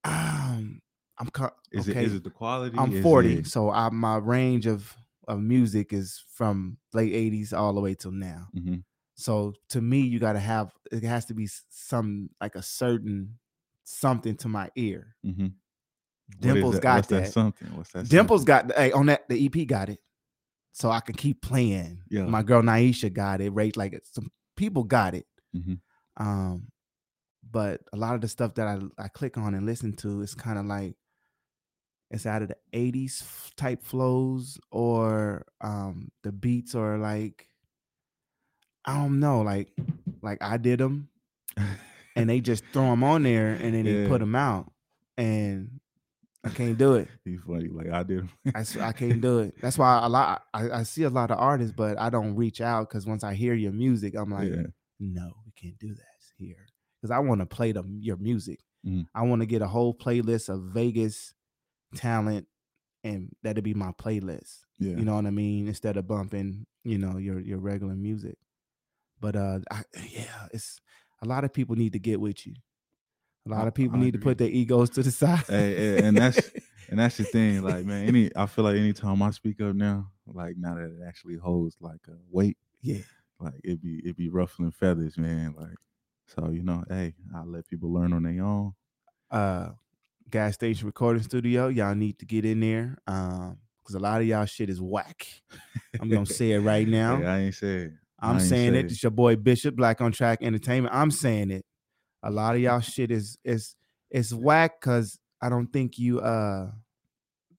um, 0.03 0.81
I'm 1.19 1.29
co- 1.31 1.51
Is 1.71 1.87
okay. 1.89 1.99
it 1.99 2.05
is 2.05 2.13
it 2.15 2.23
the 2.23 2.29
quality? 2.29 2.77
I'm 2.77 2.93
Is 2.93 3.03
40, 3.03 3.33
it- 3.39 3.47
so 3.47 3.69
I, 3.69 3.89
my 3.89 4.17
range 4.17 4.65
of 4.65 4.95
of 5.27 5.39
music 5.39 5.93
is 5.93 6.23
from 6.33 6.77
late 6.93 7.13
80s 7.13 7.53
all 7.53 7.73
the 7.73 7.81
way 7.81 7.93
till 7.93 8.11
now. 8.11 8.47
Mhm. 8.57 8.83
So 9.15 9.53
to 9.69 9.81
me, 9.81 9.99
you 9.99 10.17
got 10.19 10.33
to 10.33 10.39
have 10.39 10.71
it 10.91 11.03
has 11.03 11.25
to 11.25 11.33
be 11.35 11.47
some 11.69 12.29
like 12.41 12.55
a 12.55 12.63
certain 12.63 13.37
something 13.83 14.35
to 14.37 14.47
my 14.47 14.69
ear. 14.75 15.15
Mhm. 15.25 15.53
Is 16.31 16.37
Dimples 16.39 16.75
that? 16.75 16.81
got 16.81 16.95
What's 16.95 17.07
that. 17.09 17.23
that 17.25 17.31
something? 17.33 17.67
What's 17.75 17.91
that? 17.91 18.07
Dimples 18.09 18.45
something? 18.45 18.67
got 18.69 18.77
hey, 18.77 18.91
on 18.93 19.05
that 19.07 19.27
the 19.29 19.45
EP 19.45 19.67
got 19.67 19.89
it, 19.89 19.99
so 20.73 20.89
I 20.89 20.99
can 21.01 21.15
keep 21.15 21.41
playing. 21.41 22.01
Yeah. 22.09 22.23
my 22.25 22.43
girl 22.43 22.61
Naisha 22.61 23.11
got 23.11 23.41
it. 23.41 23.49
Right, 23.51 23.75
like 23.75 23.99
some 24.11 24.31
people 24.55 24.83
got 24.83 25.13
it. 25.15 25.25
Mhm. 25.55 25.79
Um, 26.17 26.67
but 27.49 27.81
a 27.91 27.97
lot 27.97 28.15
of 28.15 28.21
the 28.21 28.27
stuff 28.27 28.53
that 28.55 28.67
I 28.67 28.79
I 29.03 29.07
click 29.07 29.37
on 29.37 29.53
and 29.53 29.65
listen 29.65 29.93
to 29.97 30.21
is 30.21 30.35
kind 30.35 30.57
of 30.57 30.65
like 30.65 30.95
it's 32.09 32.25
out 32.25 32.41
of 32.41 32.47
the 32.49 32.57
'80s 32.73 33.23
type 33.55 33.83
flows, 33.83 34.59
or 34.71 35.45
um 35.61 36.11
the 36.23 36.31
beats 36.31 36.75
are 36.75 36.97
like 36.97 37.47
I 38.85 38.95
don't 38.95 39.19
know, 39.19 39.41
like 39.41 39.69
like 40.21 40.37
I 40.41 40.57
did 40.57 40.79
them, 40.79 41.09
and 42.15 42.29
they 42.29 42.39
just 42.39 42.63
throw 42.71 42.89
them 42.91 43.03
on 43.03 43.23
there 43.23 43.53
and 43.53 43.73
then 43.73 43.83
they 43.83 44.07
put 44.07 44.19
them 44.19 44.35
out, 44.35 44.71
and 45.17 45.80
I 46.43 46.49
can't 46.49 46.77
do 46.77 46.95
it. 46.95 47.07
He's 47.25 47.41
funny, 47.45 47.67
like 47.67 47.91
I 47.91 48.03
did. 48.03 48.27
I 48.55 48.91
can't 48.93 49.21
do 49.21 49.39
it. 49.39 49.55
That's 49.61 49.77
why 49.77 49.99
a 50.03 50.09
lot 50.09 50.43
I, 50.53 50.71
I 50.71 50.83
see 50.83 51.03
a 51.03 51.09
lot 51.09 51.31
of 51.31 51.37
artists, 51.37 51.73
but 51.75 51.99
I 51.99 52.09
don't 52.09 52.35
reach 52.35 52.61
out 52.61 52.89
because 52.89 53.05
once 53.05 53.23
I 53.23 53.33
hear 53.33 53.53
your 53.53 53.71
music, 53.71 54.15
I'm 54.15 54.31
like, 54.31 54.49
yeah. 54.49 54.63
no, 54.99 55.31
we 55.45 55.51
can't 55.55 55.77
do 55.79 55.93
that 55.93 56.05
here 56.37 56.65
because 56.99 57.11
I 57.11 57.19
want 57.19 57.41
to 57.41 57.45
play 57.45 57.71
the 57.71 57.83
your 57.99 58.17
music. 58.17 58.59
Mhm. 58.85 59.05
I 59.13 59.21
want 59.23 59.41
to 59.41 59.45
get 59.45 59.61
a 59.61 59.67
whole 59.67 59.93
playlist 59.93 60.49
of 60.49 60.63
Vegas 60.73 61.33
talent, 61.95 62.47
and 63.03 63.29
that'll 63.43 63.61
be 63.63 63.75
my 63.75 63.91
playlist. 63.91 64.61
Yeah. 64.79 64.95
You 64.95 65.05
know 65.05 65.15
what 65.15 65.27
I 65.27 65.31
mean? 65.31 65.67
Instead 65.67 65.97
of 65.97 66.07
bumping, 66.07 66.65
you 66.83 66.97
know, 66.97 67.17
your 67.17 67.39
your 67.39 67.59
regular 67.59 67.95
music. 67.95 68.37
But 69.19 69.35
uh, 69.35 69.59
I, 69.69 69.83
yeah, 70.09 70.47
it's 70.51 70.79
a 71.21 71.27
lot 71.27 71.43
of 71.43 71.53
people 71.53 71.75
need 71.75 71.93
to 71.93 71.99
get 71.99 72.19
with 72.19 72.47
you. 72.47 72.55
A 73.45 73.49
lot 73.49 73.67
of 73.67 73.73
people 73.73 73.97
I 73.97 74.01
need 74.01 74.13
to 74.13 74.19
put 74.19 74.37
their 74.37 74.49
egos 74.49 74.89
to 74.91 75.03
the 75.03 75.11
side. 75.11 75.43
Hey, 75.47 75.75
hey, 75.75 76.03
and 76.03 76.15
that's 76.17 76.39
and 76.89 76.99
that's 76.99 77.17
the 77.17 77.23
thing. 77.23 77.61
Like, 77.63 77.85
man, 77.85 78.07
any 78.07 78.29
I 78.35 78.45
feel 78.45 78.65
like 78.65 78.75
anytime 78.77 79.21
I 79.23 79.31
speak 79.31 79.59
up 79.61 79.75
now, 79.75 80.11
like 80.27 80.55
now 80.57 80.75
that 80.75 80.83
it 80.85 80.99
actually 81.07 81.37
holds 81.37 81.75
like 81.79 82.01
a 82.07 82.13
weight, 82.29 82.57
yeah. 82.81 82.99
like 83.39 83.55
it 83.63 83.81
be 83.81 84.01
it 84.05 84.15
be 84.15 84.29
ruffling 84.29 84.71
feathers, 84.71 85.17
man. 85.17 85.55
Like, 85.57 85.75
so 86.27 86.49
you 86.51 86.61
know, 86.63 86.83
hey, 86.89 87.15
I 87.35 87.43
let 87.43 87.67
people 87.67 87.91
learn 87.91 88.13
on 88.13 88.23
their 88.23 88.43
own. 88.43 88.73
uh 89.31 89.69
gas 90.29 90.53
station 90.53 90.85
recording 90.85 91.21
studio 91.21 91.67
y'all 91.67 91.93
need 91.93 92.17
to 92.17 92.25
get 92.25 92.45
in 92.45 92.61
there 92.61 92.97
um 93.05 93.57
because 93.83 93.95
a 93.95 93.99
lot 93.99 94.21
of 94.21 94.27
y'all 94.27 94.45
shit 94.45 94.69
is 94.69 94.79
whack 94.79 95.27
i'm 95.99 96.07
gonna 96.09 96.25
say 96.25 96.51
it 96.51 96.59
right 96.59 96.87
now 97.01 97.17
Hey, 97.17 97.25
I 97.25 97.39
ain't 97.39 97.55
said. 97.55 97.97
i'm 98.19 98.37
I 98.37 98.39
ain't 98.39 98.47
saying 98.47 98.75
it 98.75 98.85
it's 98.85 99.03
your 99.03 99.09
boy 99.11 99.35
bishop 99.35 99.75
black 99.75 99.99
on 99.99 100.13
track 100.13 100.39
entertainment 100.41 100.95
i'm 100.95 101.11
saying 101.11 101.51
it 101.51 101.65
a 102.23 102.31
lot 102.31 102.55
of 102.55 102.61
y'all 102.61 102.79
shit 102.79 103.11
is 103.11 103.37
is 103.43 103.75
is 104.09 104.33
whack 104.33 104.79
because 104.79 105.19
i 105.41 105.49
don't 105.49 105.71
think 105.73 105.97
you 105.97 106.19
uh 106.19 106.69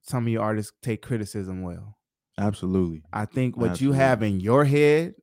some 0.02 0.26
of 0.26 0.33
your 0.33 0.42
artists 0.42 0.73
take 0.83 1.02
criticism 1.02 1.62
well 1.62 1.97
Absolutely. 2.38 3.02
i 3.12 3.25
think 3.25 3.57
what 3.57 3.81
you 3.81 3.92
have 3.92 4.23
in 4.23 4.40
your 4.40 4.64
head 4.64 5.14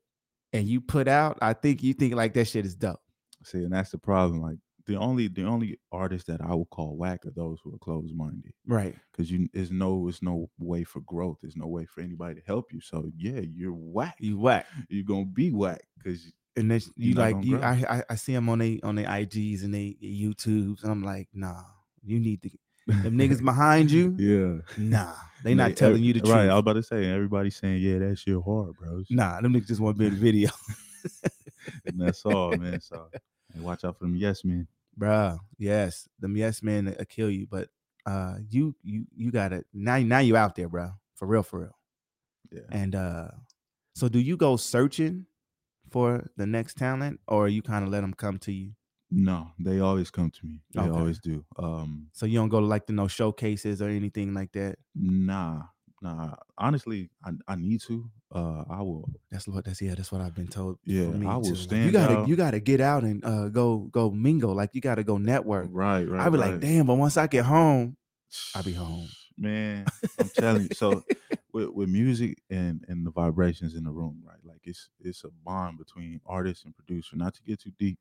and 0.53 0.67
you 0.67 0.79
put 0.81 1.07
out 1.07 1.37
i 1.41 1.53
think 1.53 1.83
you 1.83 1.93
think 1.93 2.13
like 2.15 2.33
that 2.33 2.45
shit 2.45 2.65
is 2.65 2.75
dope 2.75 2.99
See, 3.43 3.59
and 3.59 3.71
that's 3.73 3.91
the 3.91 3.97
problem. 3.97 4.41
Like 4.41 4.57
the 4.85 4.95
only 4.95 5.27
the 5.27 5.43
only 5.43 5.79
artists 5.91 6.27
that 6.27 6.41
I 6.41 6.53
would 6.53 6.69
call 6.69 6.97
whack 6.97 7.25
are 7.25 7.31
those 7.31 7.59
who 7.63 7.73
are 7.73 7.77
closed 7.79 8.15
minded. 8.15 8.53
right 8.67 8.95
Because 9.11 9.31
you 9.31 9.47
there's 9.53 9.71
no 9.71 10.05
there's 10.05 10.21
no 10.21 10.49
way 10.59 10.83
for 10.83 11.01
growth. 11.01 11.37
There's 11.41 11.55
no 11.55 11.67
way 11.67 11.85
for 11.85 12.01
anybody 12.01 12.35
to 12.35 12.41
help 12.45 12.73
you. 12.73 12.81
So 12.81 13.09
yeah, 13.15 13.41
you're 13.41 13.73
whack. 13.73 14.15
you 14.19 14.39
whack 14.39 14.67
You're 14.89 15.05
gonna 15.05 15.25
be 15.25 15.51
whack 15.51 15.81
because 15.97 16.31
and 16.59 16.69
then 16.71 16.81
you 16.95 17.13
like 17.15 17.35
you 17.43 17.57
grow. 17.57 17.67
I, 17.67 17.83
I 17.89 18.03
I 18.11 18.15
see 18.15 18.33
them 18.33 18.49
on 18.49 18.59
they 18.59 18.79
on 18.83 18.95
their 18.95 19.07
IGs 19.07 19.63
and 19.63 19.73
they 19.73 19.97
YouTubes 20.03 20.83
and 20.83 20.91
I'm 20.91 21.03
like 21.03 21.27
nah 21.33 21.63
you 22.03 22.19
need 22.19 22.41
to 22.43 22.49
them 22.87 23.17
niggas 23.17 23.43
behind 23.51 23.89
you 23.91 24.15
yeah. 24.17 24.61
nah 24.77 25.13
they 25.43 25.53
not 25.55 25.75
telling 25.75 26.03
you 26.03 26.13
the 26.13 26.19
truth 26.19 26.33
Right. 26.33 26.49
I 26.49 26.53
was 26.53 26.59
about 26.59 26.73
to 26.73 26.83
say, 26.83 27.05
everybody's 27.09 27.55
saying, 27.55 27.81
yeah, 27.81 27.97
that 27.99 28.17
shit 28.19 28.35
hard, 28.43 28.75
bro. 28.77 29.03
nah 29.09 29.39
them 29.41 29.53
niggas 29.53 29.67
just 29.67 29.79
want 29.81 29.95
to 29.95 29.99
be 29.99 30.07
in 30.07 30.13
the 30.13 30.19
video 30.19 30.49
And 31.85 31.99
that's 31.99 32.25
all, 32.25 32.55
man. 32.57 32.79
So 32.81 33.07
and 33.53 33.63
watch 33.63 33.83
out 33.83 33.97
for 33.97 34.05
them 34.05 34.15
yes 34.15 34.43
men. 34.43 34.67
bruh 34.97 35.39
yes 35.57 36.07
them 36.19 36.35
yes 36.37 36.61
men 36.61 36.85
will 36.85 37.05
kill 37.05 37.29
you 37.29 37.47
but 37.49 37.69
uh 38.05 38.35
you 38.49 38.75
you 38.83 39.05
you 39.15 39.31
gotta 39.31 39.63
now 39.73 39.97
now 39.97 40.19
you 40.19 40.35
out 40.37 40.55
there 40.55 40.67
bro 40.69 40.91
for 41.15 41.25
real 41.27 41.43
for 41.43 41.59
real 41.61 41.77
Yeah. 42.51 42.61
and 42.69 42.95
uh 42.95 43.29
so 43.95 44.07
do 44.09 44.19
you 44.19 44.35
go 44.37 44.55
searching 44.57 45.25
for 45.91 46.29
the 46.37 46.45
next 46.45 46.77
talent 46.77 47.19
or 47.27 47.47
you 47.47 47.61
kind 47.61 47.83
of 47.83 47.89
let 47.91 48.01
them 48.01 48.13
come 48.13 48.37
to 48.39 48.51
you 48.51 48.71
No, 49.11 49.51
they 49.57 49.79
always 49.79 50.11
come 50.11 50.29
to 50.29 50.45
me. 50.45 50.61
They 50.73 50.81
Okay. 50.81 50.91
always 50.99 51.19
do. 51.19 51.43
Um, 51.57 52.09
so 52.13 52.25
you 52.27 52.37
don't 52.37 52.49
go 52.49 52.59
to 52.59 52.65
like 52.65 52.85
the 52.85 52.93
no 52.93 53.07
showcases 53.07 53.81
or 53.81 53.89
anything 53.89 54.33
like 54.33 54.51
that 54.53 54.77
nah, 54.93 55.63
nah. 56.01 56.35
Honestly, 56.57 57.09
I, 57.25 57.31
I 57.47 57.55
need 57.55 57.81
to. 57.81 58.09
Uh, 58.33 58.63
I 58.69 58.81
will. 58.81 59.09
That's 59.31 59.47
what 59.47 59.65
that's 59.65 59.81
yeah, 59.81 59.95
that's 59.95 60.11
what 60.11 60.21
I've 60.21 60.35
been 60.35 60.47
told. 60.47 60.77
Yeah, 60.85 61.07
me 61.07 61.25
I 61.27 61.37
will 61.37 61.55
too. 61.55 61.73
Like, 61.73 61.85
you 61.85 61.91
gotta 61.91 62.13
out. 62.13 62.27
you 62.27 62.35
gotta 62.35 62.59
get 62.59 62.81
out 62.81 63.03
and 63.03 63.23
uh 63.25 63.49
go 63.49 63.89
go 63.91 64.11
mingle. 64.11 64.53
Like 64.53 64.71
you 64.73 64.81
gotta 64.81 65.03
go 65.03 65.17
network. 65.17 65.69
Right, 65.71 66.07
right. 66.07 66.25
I 66.25 66.29
be 66.29 66.37
like, 66.37 66.59
damn, 66.59 66.85
but 66.85 66.95
once 66.95 67.17
I 67.17 67.27
get 67.27 67.45
home, 67.45 67.97
I 68.53 68.61
be 68.61 68.73
home. 68.73 69.09
Man, 69.37 69.85
I'm 70.19 70.29
telling 70.29 70.63
you. 70.63 70.69
So 70.73 71.03
with, 71.53 71.69
with 71.69 71.89
music 71.89 72.41
and 72.49 72.83
and 72.87 73.05
the 73.05 73.11
vibrations 73.11 73.73
in 73.75 73.83
the 73.83 73.91
room, 73.91 74.21
right? 74.25 74.38
Like 74.59 74.67
it's 74.67 74.89
it's 74.99 75.23
a 75.23 75.29
bond 75.43 75.77
between 75.77 76.19
artist 76.25 76.65
and 76.65 76.75
producer. 76.75 77.15
Not 77.15 77.33
to 77.35 77.41
get 77.43 77.61
too 77.61 77.71
deep, 77.77 77.99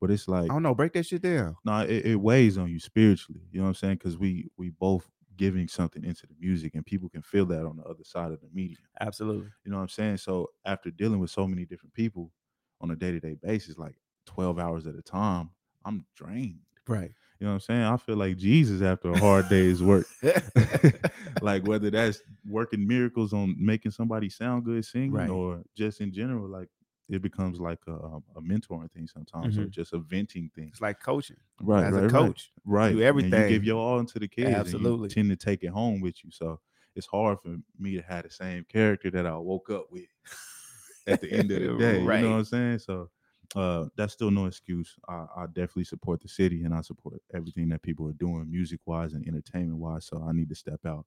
but 0.00 0.10
it's 0.10 0.28
like 0.28 0.44
I 0.44 0.54
don't 0.54 0.62
know, 0.62 0.74
break 0.74 0.92
that 0.92 1.06
shit 1.06 1.22
down. 1.22 1.56
no, 1.64 1.80
it, 1.80 2.06
it 2.06 2.16
weighs 2.16 2.58
on 2.58 2.70
you 2.70 2.78
spiritually. 2.78 3.42
You 3.50 3.58
know 3.58 3.64
what 3.64 3.70
I'm 3.70 3.74
saying? 3.74 3.94
Because 3.96 4.16
we 4.16 4.48
we 4.56 4.70
both 4.70 5.10
giving 5.36 5.68
something 5.68 6.04
into 6.04 6.26
the 6.26 6.34
music, 6.38 6.74
and 6.74 6.86
people 6.86 7.08
can 7.08 7.22
feel 7.22 7.46
that 7.46 7.66
on 7.66 7.76
the 7.76 7.84
other 7.84 8.04
side 8.04 8.32
of 8.32 8.40
the 8.40 8.48
medium. 8.52 8.78
Absolutely. 9.00 9.48
You 9.64 9.70
know 9.72 9.78
what 9.78 9.82
I'm 9.84 9.88
saying? 9.88 10.18
So 10.18 10.50
after 10.64 10.90
dealing 10.90 11.18
with 11.18 11.30
so 11.30 11.46
many 11.46 11.64
different 11.64 11.94
people 11.94 12.32
on 12.80 12.90
a 12.90 12.96
day 12.96 13.10
to 13.12 13.20
day 13.20 13.34
basis, 13.42 13.78
like 13.78 13.96
12 14.26 14.58
hours 14.58 14.86
at 14.86 14.94
a 14.94 15.02
time, 15.02 15.50
I'm 15.84 16.06
drained. 16.14 16.60
Right. 16.86 17.12
You 17.38 17.46
know 17.46 17.52
what 17.52 17.54
I'm 17.54 17.60
saying? 17.60 17.82
I 17.82 17.96
feel 17.98 18.16
like 18.16 18.36
Jesus 18.38 18.80
after 18.82 19.10
a 19.12 19.18
hard 19.18 19.48
day's 19.50 19.82
work. 19.82 20.06
like 21.40 21.62
whether 21.64 21.90
that's 21.90 22.22
working 22.46 22.86
miracles 22.86 23.32
on 23.32 23.54
making 23.58 23.90
somebody 23.92 24.28
sound 24.30 24.64
good 24.64 24.84
singing 24.84 25.12
Right. 25.12 25.30
or 25.30 25.62
just 25.76 26.00
in 26.00 26.12
general, 26.12 26.48
like 26.48 26.68
it 27.08 27.22
becomes 27.22 27.60
like 27.60 27.78
a, 27.86 27.92
a 27.92 28.40
mentoring 28.40 28.90
thing 28.90 29.06
sometimes 29.06 29.58
or 29.58 29.62
Mhm. 29.62 29.70
just 29.70 29.92
a 29.92 29.98
venting 29.98 30.50
thing. 30.54 30.68
it's 30.68 30.80
like 30.80 30.98
coaching. 31.00 31.36
Right, 31.60 31.86
As 31.86 31.94
right, 31.94 31.98
a 32.00 32.02
right. 32.02 32.10
coach. 32.10 32.52
Right. 32.64 32.88
do 32.88 32.92
And 32.94 33.00
you 33.00 33.06
everything. 33.06 33.48
give 33.48 33.64
your 33.64 33.76
all 33.78 33.98
into 34.00 34.18
the 34.18 34.28
kids. 34.28 34.48
and 34.48 34.56
you 34.56 34.60
Absolutely. 34.60 35.08
tend 35.08 35.30
to 35.30 35.36
take 35.36 35.62
it 35.62 35.68
home 35.68 36.00
with 36.00 36.24
you. 36.24 36.30
So 36.30 36.60
it's 36.94 37.06
hard 37.06 37.38
for 37.42 37.56
me 37.78 37.96
to 37.96 38.02
have 38.02 38.24
the 38.24 38.30
same 38.30 38.64
character 38.64 39.10
that 39.10 39.26
I 39.26 39.36
woke 39.36 39.70
up 39.70 39.86
with 39.92 40.06
at 41.06 41.20
the 41.20 41.30
end 41.30 41.50
of 41.52 41.60
the 41.60 41.68
day. 41.78 42.00
You 42.00 42.08
know 42.08 42.30
what 42.30 42.36
I'm 42.38 42.44
saying? 42.44 42.78
So 42.80 43.10
uh 43.54 43.86
that's 43.96 44.12
still 44.14 44.30
no 44.30 44.46
excuse. 44.46 44.94
I, 45.08 45.26
I 45.36 45.46
definitely 45.46 45.84
support 45.84 46.20
the 46.20 46.28
city 46.28 46.64
and 46.64 46.74
I 46.74 46.80
support 46.80 47.20
everything 47.34 47.68
that 47.68 47.82
people 47.82 48.08
are 48.08 48.12
doing 48.12 48.50
music 48.50 48.80
wise 48.86 49.12
and 49.12 49.26
entertainment 49.28 49.78
wise. 49.78 50.06
So 50.06 50.24
I 50.28 50.32
need 50.32 50.48
to 50.48 50.54
step 50.54 50.80
out. 50.86 51.04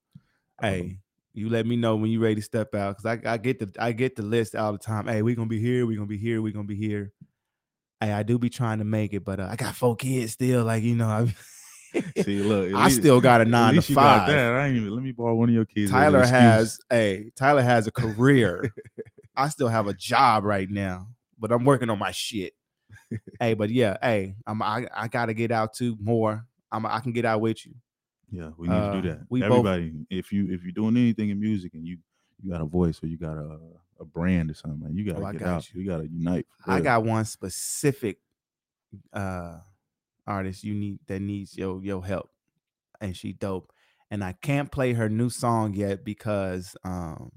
Um, 0.60 0.70
Hey, 0.70 0.98
you 1.34 1.50
let 1.50 1.66
me 1.66 1.76
know 1.76 1.96
when 1.96 2.10
you 2.12 2.20
ready 2.20 2.36
to 2.36 2.42
step 2.42 2.74
out 2.76 2.98
because 2.98 3.20
I, 3.26 3.34
I 3.34 3.38
get 3.38 3.60
the 3.60 3.72
I 3.82 3.92
get 3.92 4.16
the 4.16 4.24
list 4.24 4.56
all 4.56 4.72
the 4.72 4.78
time. 4.78 5.08
Hey, 5.08 5.22
we 5.22 5.36
gonna 5.36 5.48
be 5.48 5.60
here, 5.60 5.86
we 5.86 5.96
gonna 5.96 6.06
be 6.08 6.18
here, 6.18 6.42
we 6.42 6.52
gonna 6.52 6.66
be 6.66 6.76
here. 6.76 7.12
Hey, 8.02 8.12
I 8.14 8.24
do 8.24 8.40
be 8.40 8.50
trying 8.50 8.78
to 8.80 8.86
make 8.86 9.14
it, 9.14 9.26
but 9.26 9.40
uh, 9.40 9.48
I 9.52 9.56
got 9.58 9.76
four 9.76 9.96
kids 9.96 10.32
still. 10.34 10.64
Like 10.64 10.84
you 10.84 10.96
know, 10.96 11.08
I, 11.08 11.34
See, 12.24 12.42
look, 12.42 12.72
I 12.76 12.86
least- 12.86 13.00
still 13.00 13.20
got 13.20 13.42
a 13.42 13.46
nine 13.46 13.74
to 13.74 13.78
least 13.80 13.90
you 13.90 13.96
got 13.96 14.20
five. 14.20 14.28
that. 14.30 14.54
I 14.54 14.68
ain't 14.68 14.78
even 14.78 14.94
let 14.94 15.04
me 15.04 15.12
borrow 15.12 15.36
one 15.36 15.50
of 15.50 15.56
your 15.56 15.66
kids. 15.66 15.92
Tyler 15.92 16.26
has 16.26 16.80
hey, 16.90 17.32
Tyler 17.36 17.62
has 17.62 17.88
a 17.88 17.92
career. 17.92 18.74
I 19.36 19.50
still 19.50 19.68
have 19.70 19.88
a 19.88 19.94
job 19.94 20.44
right 20.44 20.70
now, 20.70 21.08
but 21.40 21.52
I'm 21.52 21.64
working 21.66 21.90
on 21.90 22.00
my 22.00 22.12
shit. 22.12 22.54
hey, 23.40 23.54
but 23.54 23.70
yeah, 23.70 23.98
hey, 24.02 24.36
I'm 24.46 24.62
I, 24.62 24.88
I 24.96 25.08
gotta 25.08 25.34
get 25.34 25.52
out 25.52 25.74
too 25.74 25.98
more. 26.02 26.46
I'm 26.72 26.86
I 26.86 27.00
can 27.00 27.12
get 27.12 27.26
out 27.26 27.42
with 27.42 27.66
you. 27.66 27.74
Yeah, 28.32 28.52
we 28.58 28.68
need 28.68 28.74
to 28.76 28.80
Uh, 28.82 29.02
do 29.02 29.10
that. 29.10 29.20
we 29.30 29.42
both- 29.42 29.66
Everybody, 29.66 30.06
if 30.10 30.32
you 30.32 30.52
if 30.52 30.64
you're 30.64 30.72
doing 30.72 30.96
anything 30.98 31.30
in 31.30 31.40
music 31.40 31.74
and 31.74 31.86
you 31.86 31.98
you 32.42 32.52
got 32.52 32.62
a 32.62 32.66
voice 32.66 33.02
or 33.04 33.08
you 33.08 33.18
got 33.18 33.38
a 33.38 33.60
a 34.00 34.06
brand 34.06 34.50
or 34.50 34.54
something, 34.54 34.80
man, 34.80 34.96
you 34.96 35.04
gotta 35.06 35.26
Oh, 35.26 35.32
get 35.32 35.40
got 35.42 35.50
out. 35.50 35.74
You. 35.74 35.86
gotta 35.86 36.08
unite. 36.08 36.46
I 36.66 36.80
got 36.82 37.04
one 37.04 37.26
specific 37.26 38.20
uh 39.14 39.58
artist 40.26 40.64
you 40.64 40.74
need 40.74 41.00
that 41.08 41.22
needs 41.22 41.58
your 41.58 41.84
your 41.84 42.04
help, 42.06 42.30
and 43.02 43.16
she 43.16 43.34
dope. 43.34 43.72
and 44.12 44.24
I 44.24 44.34
can't 44.34 44.72
play 44.72 44.94
her 44.94 45.08
new 45.10 45.30
song 45.30 45.74
yet 45.76 46.04
because 46.04 46.76
um 46.84 47.32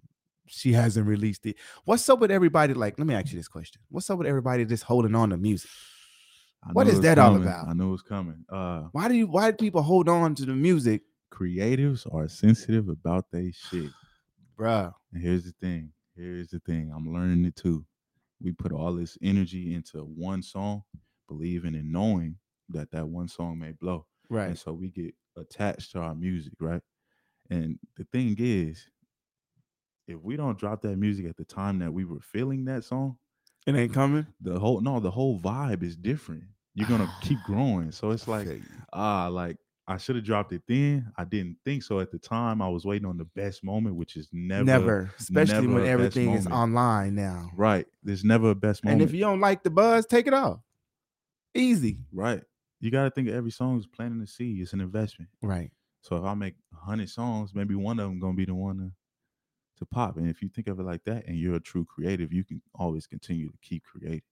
she 0.52 0.72
hasn't 0.72 1.06
released 1.06 1.46
it. 1.46 1.56
What's 1.84 2.08
up 2.08 2.20
with 2.20 2.30
everybody? 2.30 2.74
Like, 2.74 2.98
let 2.98 3.06
me 3.06 3.14
ask 3.14 3.32
you 3.32 3.38
this 3.38 3.48
question: 3.48 3.80
What's 3.88 4.08
up 4.10 4.18
with 4.18 4.26
everybody 4.26 4.64
just 4.64 4.84
holding 4.84 5.14
on 5.14 5.30
to 5.30 5.36
music? 5.36 5.70
What 6.70 6.70
is 6.70 6.74
What 6.74 6.84
knew 6.84 6.90
is 6.90 6.94
it 6.94 6.98
was 6.98 7.04
that 7.04 7.18
all 7.18 7.36
about? 7.36 7.68
I 7.68 7.72
know 7.72 7.92
it's 7.92 8.02
coming. 8.02 8.44
Uh, 8.48 8.84
Why 8.92 9.08
do 9.08 9.14
you? 9.14 9.26
Why 9.26 9.50
do 9.50 9.56
people 9.56 9.82
hold 9.82 10.08
on 10.08 10.34
to 10.36 10.44
the 10.44 10.54
music, 10.54 11.02
creatives 11.32 12.06
are 12.14 12.28
sensitive 12.28 12.88
about 12.88 13.26
their 13.32 13.50
shit. 13.52 13.90
bruh? 14.58 14.92
And 15.12 15.22
here's 15.22 15.44
the 15.44 15.54
thing. 15.60 15.92
Here's 16.16 16.50
the 16.50 16.60
thing. 16.60 16.92
I'm 16.94 17.12
learning 17.12 17.44
it 17.46 17.56
too. 17.56 17.84
We 18.40 18.52
put 18.52 18.72
all 18.72 18.92
this 18.92 19.16
energy 19.22 19.74
into 19.74 19.98
one 20.00 20.42
song, 20.42 20.82
believing 21.28 21.74
and 21.74 21.92
knowing 21.92 22.36
that 22.68 22.90
that 22.90 23.08
one 23.08 23.28
song 23.28 23.58
may 23.58 23.72
blow. 23.72 24.06
Right. 24.28 24.48
And 24.48 24.58
so 24.58 24.72
we 24.72 24.90
get 24.90 25.14
attached 25.36 25.92
to 25.92 26.00
our 26.00 26.14
music, 26.14 26.52
right? 26.60 26.82
And 27.50 27.78
the 27.96 28.04
thing 28.12 28.36
is, 28.38 28.86
if 30.12 30.22
we 30.22 30.36
don't 30.36 30.58
drop 30.58 30.82
that 30.82 30.96
music 30.96 31.26
at 31.26 31.36
the 31.36 31.44
time 31.44 31.78
that 31.80 31.92
we 31.92 32.04
were 32.04 32.20
feeling 32.20 32.64
that 32.66 32.84
song, 32.84 33.16
It 33.66 33.74
ain't 33.74 33.92
coming. 33.92 34.26
the 34.40 34.58
whole 34.58 34.80
no, 34.80 35.00
the 35.00 35.10
whole 35.10 35.38
vibe 35.40 35.82
is 35.82 35.96
different. 35.96 36.44
You're 36.74 36.88
gonna 36.88 37.12
keep 37.22 37.38
growing. 37.46 37.92
So 37.92 38.10
it's 38.10 38.28
like, 38.28 38.48
ah, 38.92 39.28
like 39.28 39.56
I 39.88 39.96
should 39.98 40.14
have 40.16 40.24
dropped 40.24 40.52
it 40.52 40.62
then. 40.68 41.12
I 41.18 41.24
didn't 41.24 41.56
think 41.64 41.82
so 41.82 41.98
at 42.00 42.12
the 42.12 42.18
time. 42.18 42.62
I 42.62 42.68
was 42.68 42.84
waiting 42.84 43.06
on 43.06 43.18
the 43.18 43.24
best 43.24 43.64
moment, 43.64 43.96
which 43.96 44.16
is 44.16 44.28
never, 44.32 44.64
never, 44.64 45.10
especially 45.18 45.66
never 45.66 45.74
when 45.80 45.86
everything 45.86 46.30
is 46.34 46.46
online 46.46 47.16
now. 47.16 47.50
right. 47.56 47.86
There's 48.04 48.22
never 48.24 48.50
a 48.50 48.54
best 48.54 48.84
moment. 48.84 49.02
And 49.02 49.08
if 49.10 49.12
you 49.14 49.20
don't 49.20 49.40
like 49.40 49.64
the 49.64 49.70
buzz, 49.70 50.06
take 50.06 50.26
it 50.28 50.34
off. 50.34 50.60
Easy. 51.54 51.98
right. 52.12 52.42
You 52.80 52.90
got 52.90 53.04
to 53.04 53.10
think 53.10 53.28
of 53.28 53.34
every 53.34 53.50
song 53.52 53.78
is 53.78 53.86
planting 53.86 54.20
a 54.22 54.26
seed. 54.26 54.60
It's 54.60 54.72
an 54.72 54.80
investment. 54.80 55.30
Right. 55.40 55.70
So 56.00 56.16
if 56.16 56.24
I 56.24 56.34
make 56.34 56.54
hundred 56.74 57.10
songs, 57.10 57.52
maybe 57.54 57.74
one 57.76 58.00
of 58.00 58.08
them 58.08 58.18
gonna 58.18 58.34
be 58.34 58.44
the 58.44 58.54
one 58.56 58.92
to, 59.82 59.86
pop. 59.86 60.16
And 60.16 60.28
if 60.28 60.42
you 60.42 60.48
think 60.48 60.68
of 60.68 60.78
it 60.80 60.84
like 60.84 61.04
that, 61.04 61.26
and 61.26 61.36
you're 61.38 61.56
a 61.56 61.60
true 61.60 61.84
creative, 61.84 62.32
you 62.32 62.44
can 62.44 62.62
always 62.74 63.06
continue 63.06 63.48
to 63.50 63.58
keep 63.62 63.84
creating. 63.84 64.22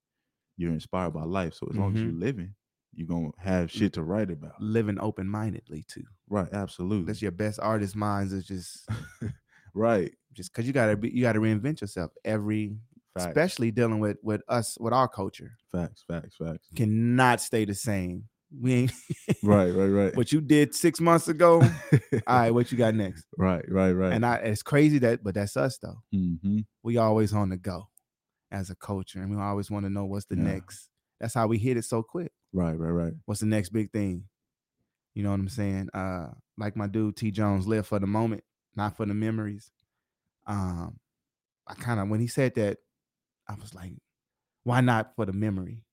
You're 0.57 0.73
inspired 0.73 1.13
by 1.13 1.25
life, 1.25 1.55
so 1.55 1.67
as 1.71 1.77
long 1.77 1.95
as 1.95 2.01
Mhm. 2.01 2.05
you're 2.05 2.13
living, 2.13 2.55
you're 2.93 3.09
gonna 3.09 3.31
have 3.39 3.71
shit 3.71 3.93
to 3.95 4.03
write 4.03 4.31
about. 4.31 4.61
Living 4.61 4.99
open 5.01 5.27
mindedly 5.29 5.85
too. 5.85 6.05
Right, 6.29 6.53
absolutely. 6.53 7.07
That's 7.07 7.23
your 7.23 7.31
best 7.33 7.61
artist 7.61 7.97
minds 7.97 8.33
is 8.33 8.45
just 8.47 8.89
right. 9.75 10.15
just 10.33 10.53
because 10.53 10.67
you 10.67 10.73
gotta 10.73 10.97
be 10.97 11.11
you 11.11 11.23
gotta 11.23 11.41
reinvent 11.41 11.81
yourself 11.81 12.13
every 12.25 12.77
Facts, 13.15 13.27
especially 13.27 13.71
dealing 13.73 13.99
with 14.01 14.19
with 14.23 14.43
us 14.49 14.77
with 14.79 14.93
our 14.93 15.09
culture 15.09 15.57
facts, 15.73 16.05
facts, 16.07 16.37
facts. 16.37 16.69
cannot 16.77 17.41
stay 17.41 17.65
the 17.65 17.75
same. 17.75 18.29
We 18.59 18.75
ain't 18.75 18.93
right, 19.43 19.71
right, 19.71 19.87
right. 19.87 20.17
what 20.17 20.33
you 20.33 20.41
did 20.41 20.75
six 20.75 21.01
months 21.01 21.29
ago. 21.29 21.63
All 22.27 22.37
right, 22.39 22.51
what 22.51 22.71
you 22.73 22.79
got 22.79 22.95
next? 22.95 23.25
right, 23.39 23.65
right, 23.71 23.93
right. 23.93 24.13
And 24.13 24.25
I 24.27 24.37
it's 24.37 24.63
crazy 24.63 24.99
that 25.01 25.23
but 25.23 25.35
that's 25.35 25.57
us 25.57 25.79
though. 25.79 26.03
hmm 26.13 26.61
We 26.83 26.97
always 26.97 27.33
on 27.33 27.51
the 27.51 27.57
go 27.57 27.89
as 28.51 28.71
a 28.71 28.75
culture, 28.75 29.21
and 29.21 29.31
we 29.31 29.41
always 29.41 29.71
want 29.71 29.85
to 29.87 29.91
know 29.91 30.05
what's 30.05 30.27
the 30.27 30.37
Yeah. 30.37 30.43
next. 30.55 30.89
That's 31.21 31.35
how 31.35 31.47
we 31.47 31.59
hit 31.59 31.77
it 31.77 31.85
so 31.85 32.03
quick. 32.03 32.33
Right, 32.53 32.77
right, 32.79 32.91
right. 32.91 33.13
What's 33.27 33.41
the 33.41 33.47
next 33.47 33.69
big 33.69 33.93
thing? 33.93 34.25
You 35.15 35.23
know 35.23 35.31
what 35.31 35.41
I'm 35.41 35.49
saying? 35.49 35.89
Uh, 35.95 36.29
like 36.57 36.77
my 36.77 36.87
dude 36.87 37.17
T 37.17 37.31
Jones, 37.31 37.67
live 37.67 37.87
for 37.87 37.99
the 37.99 38.07
moment, 38.07 38.43
not 38.75 38.97
for 38.97 39.07
the 39.07 39.15
memories. 39.15 39.71
Um, 40.47 40.99
I 41.67 41.75
kind 41.75 42.01
of 42.01 42.09
when 42.09 42.21
he 42.21 42.27
said 42.27 42.55
that, 42.57 42.79
I 43.49 43.55
was 43.55 43.75
like, 43.75 43.93
why 44.65 44.81
not 44.81 45.15
for 45.15 45.27
the 45.27 45.33
memory? 45.33 45.85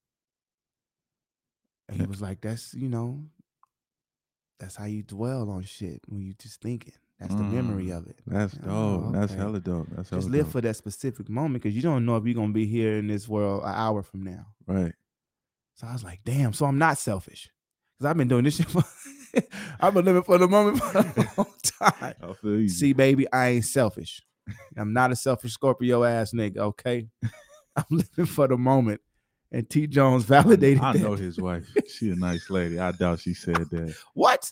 And 1.90 2.00
he 2.00 2.06
was 2.06 2.22
like, 2.22 2.42
that's 2.42 2.74
you 2.74 2.90
know, 2.90 3.24
that's 4.60 4.76
how 4.76 4.86
you 4.86 5.04
dwell 5.04 5.50
on 5.50 5.64
shit 5.64 6.02
when 6.08 6.22
you 6.22 6.34
just 6.34 6.62
thinking. 6.62 6.94
That's 7.20 7.34
the 7.34 7.44
memory 7.44 7.88
Mm, 7.88 7.98
of 7.98 8.08
it. 8.08 8.20
That's 8.28 8.54
Oh, 8.64 9.00
dope. 9.02 9.14
That's 9.14 9.32
okay. 9.34 9.42
hella 9.42 9.60
dope. 9.60 9.88
That's 9.96 10.10
hella 10.12 10.22
Just 10.22 10.32
live 10.32 10.46
dope. 10.46 10.52
for 10.52 10.62
that 10.62 10.76
specific 10.76 11.30
moment 11.30 11.64
because 11.64 11.76
you 11.76 11.82
don't 11.82 12.06
know 12.06 12.16
if 12.18 12.26
you're 12.26 12.36
gonna 12.36 12.54
be 12.54 12.68
here 12.68 12.98
in 12.98 13.08
this 13.08 13.28
world 13.28 13.64
an 13.64 13.74
hour 13.74 14.04
from 14.04 14.24
now. 14.24 14.48
right. 14.68 14.94
So 15.76 15.88
I 15.88 15.94
was 15.94 16.04
like, 16.04 16.22
damn, 16.26 16.54
so 16.54 16.66
I'm 16.66 16.78
not 16.80 16.98
selfish. 16.98 17.50
Because 17.98 18.10
I've 18.10 18.18
been 18.18 18.28
doing 18.28 18.44
this 18.44 18.56
shit 18.58 18.68
for 18.70 18.84
I've 19.80 19.94
been 19.94 20.06
living 20.06 20.24
for 20.24 20.38
the 20.38 20.48
moment 20.48 20.80
for 20.82 20.98
a 21.00 21.04
long 21.38 21.54
time. 21.64 22.14
I 22.22 22.34
feel 22.42 22.60
you. 22.62 22.70
See, 22.70 22.94
baby, 22.94 23.32
I 23.32 23.50
ain't 23.50 23.66
selfish. 23.66 24.22
I'm 24.76 24.94
not 24.94 25.12
a 25.12 25.16
selfish 25.16 25.54
Scorpio 25.54 26.04
ass 26.04 26.32
nigga, 26.34 26.58
okay? 26.58 27.08
I'm 27.76 27.86
living 27.90 28.26
for 28.26 28.48
the 28.48 28.58
moment. 28.58 29.02
And 29.52 29.70
T 29.70 29.88
Jones 29.88 30.26
validated 30.26 30.82
I 30.84 30.94
that. 30.94 31.02
know 31.02 31.16
his 31.16 31.40
wife. 31.40 31.68
She 31.88 32.10
a 32.12 32.16
nice 32.16 32.50
lady. 32.50 32.80
I 32.80 32.92
doubt 32.92 33.20
she 33.22 33.34
said 33.34 33.56
that. 33.72 33.96
What? 34.14 34.52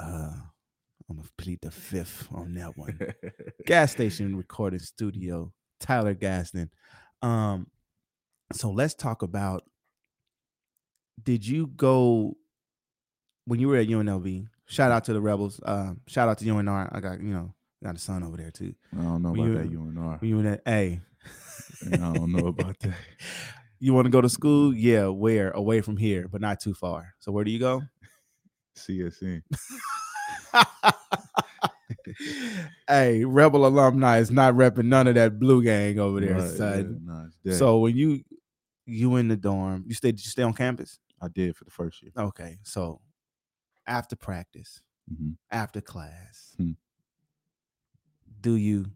Uh 0.00 0.32
I'm 1.10 1.16
gonna 1.16 1.28
plead 1.38 1.60
the 1.62 1.70
fifth 1.70 2.28
on 2.32 2.54
that 2.54 2.76
one. 2.78 2.98
gas 3.66 3.92
station 3.92 4.36
recording 4.36 4.78
studio, 4.80 5.52
Tyler 5.78 6.14
Gaston. 6.14 6.70
Um, 7.22 7.66
so 8.52 8.70
let's 8.70 8.94
talk 8.94 9.22
about 9.22 9.62
did 11.22 11.46
you 11.46 11.66
go 11.68 12.36
when 13.44 13.60
you 13.60 13.68
were 13.68 13.76
at 13.76 13.86
UNLV? 13.88 14.46
Shout 14.66 14.90
out 14.90 15.04
to 15.04 15.12
the 15.12 15.20
rebels. 15.20 15.60
Um, 15.64 16.00
shout 16.08 16.28
out 16.28 16.38
to 16.38 16.44
UNR. 16.46 16.88
I 16.90 17.00
got, 17.00 17.20
you 17.20 17.34
know, 17.34 17.54
got 17.84 17.94
a 17.96 17.98
son 17.98 18.22
over 18.22 18.38
there 18.38 18.50
too. 18.50 18.74
I 18.98 19.02
don't 19.02 19.22
know 19.22 19.32
When 19.32 19.52
about 19.54 19.70
you- 19.70 19.78
that 19.84 19.94
UNR. 20.00 20.20
When 20.22 20.30
you 20.30 20.38
in 20.38 20.44
that 20.46 20.62
hey. 20.64 21.00
I 21.82 21.96
don't 21.96 22.32
know 22.32 22.46
about 22.48 22.78
that. 22.80 22.94
You 23.80 23.92
want 23.92 24.06
to 24.06 24.10
go 24.10 24.22
to 24.22 24.28
school? 24.30 24.72
Yeah, 24.74 25.08
where? 25.08 25.50
Away 25.50 25.82
from 25.82 25.98
here, 25.98 26.26
but 26.26 26.40
not 26.40 26.58
too 26.58 26.72
far. 26.72 27.12
So 27.18 27.32
where 27.32 27.44
do 27.44 27.50
you 27.50 27.58
go? 27.58 27.82
CSN. 28.78 29.42
hey, 32.88 33.24
Rebel 33.24 33.66
alumni 33.66 34.18
is 34.18 34.30
not 34.30 34.54
repping 34.54 34.86
none 34.86 35.06
of 35.06 35.16
that 35.16 35.38
blue 35.38 35.62
gang 35.62 35.98
over 35.98 36.20
there, 36.20 36.40
son. 36.48 37.00
yeah, 37.06 37.26
it's. 37.44 37.58
So 37.58 37.78
when 37.80 37.94
you 37.96 38.22
you 38.86 39.16
in 39.16 39.28
the 39.28 39.36
dorm, 39.36 39.84
you 39.86 39.94
stay 39.94 40.12
did 40.12 40.24
you 40.24 40.30
stay 40.30 40.42
on 40.42 40.54
campus? 40.54 40.98
I 41.20 41.28
did 41.28 41.56
for 41.56 41.64
the 41.64 41.70
first 41.70 42.02
year. 42.02 42.12
Okay, 42.16 42.58
so 42.62 43.00
after 43.86 44.16
practice, 44.16 44.80
Mhm. 45.12 45.36
after 45.50 45.80
class, 45.82 46.54
Hmm. 46.56 46.72
do 48.40 48.54
you 48.56 48.86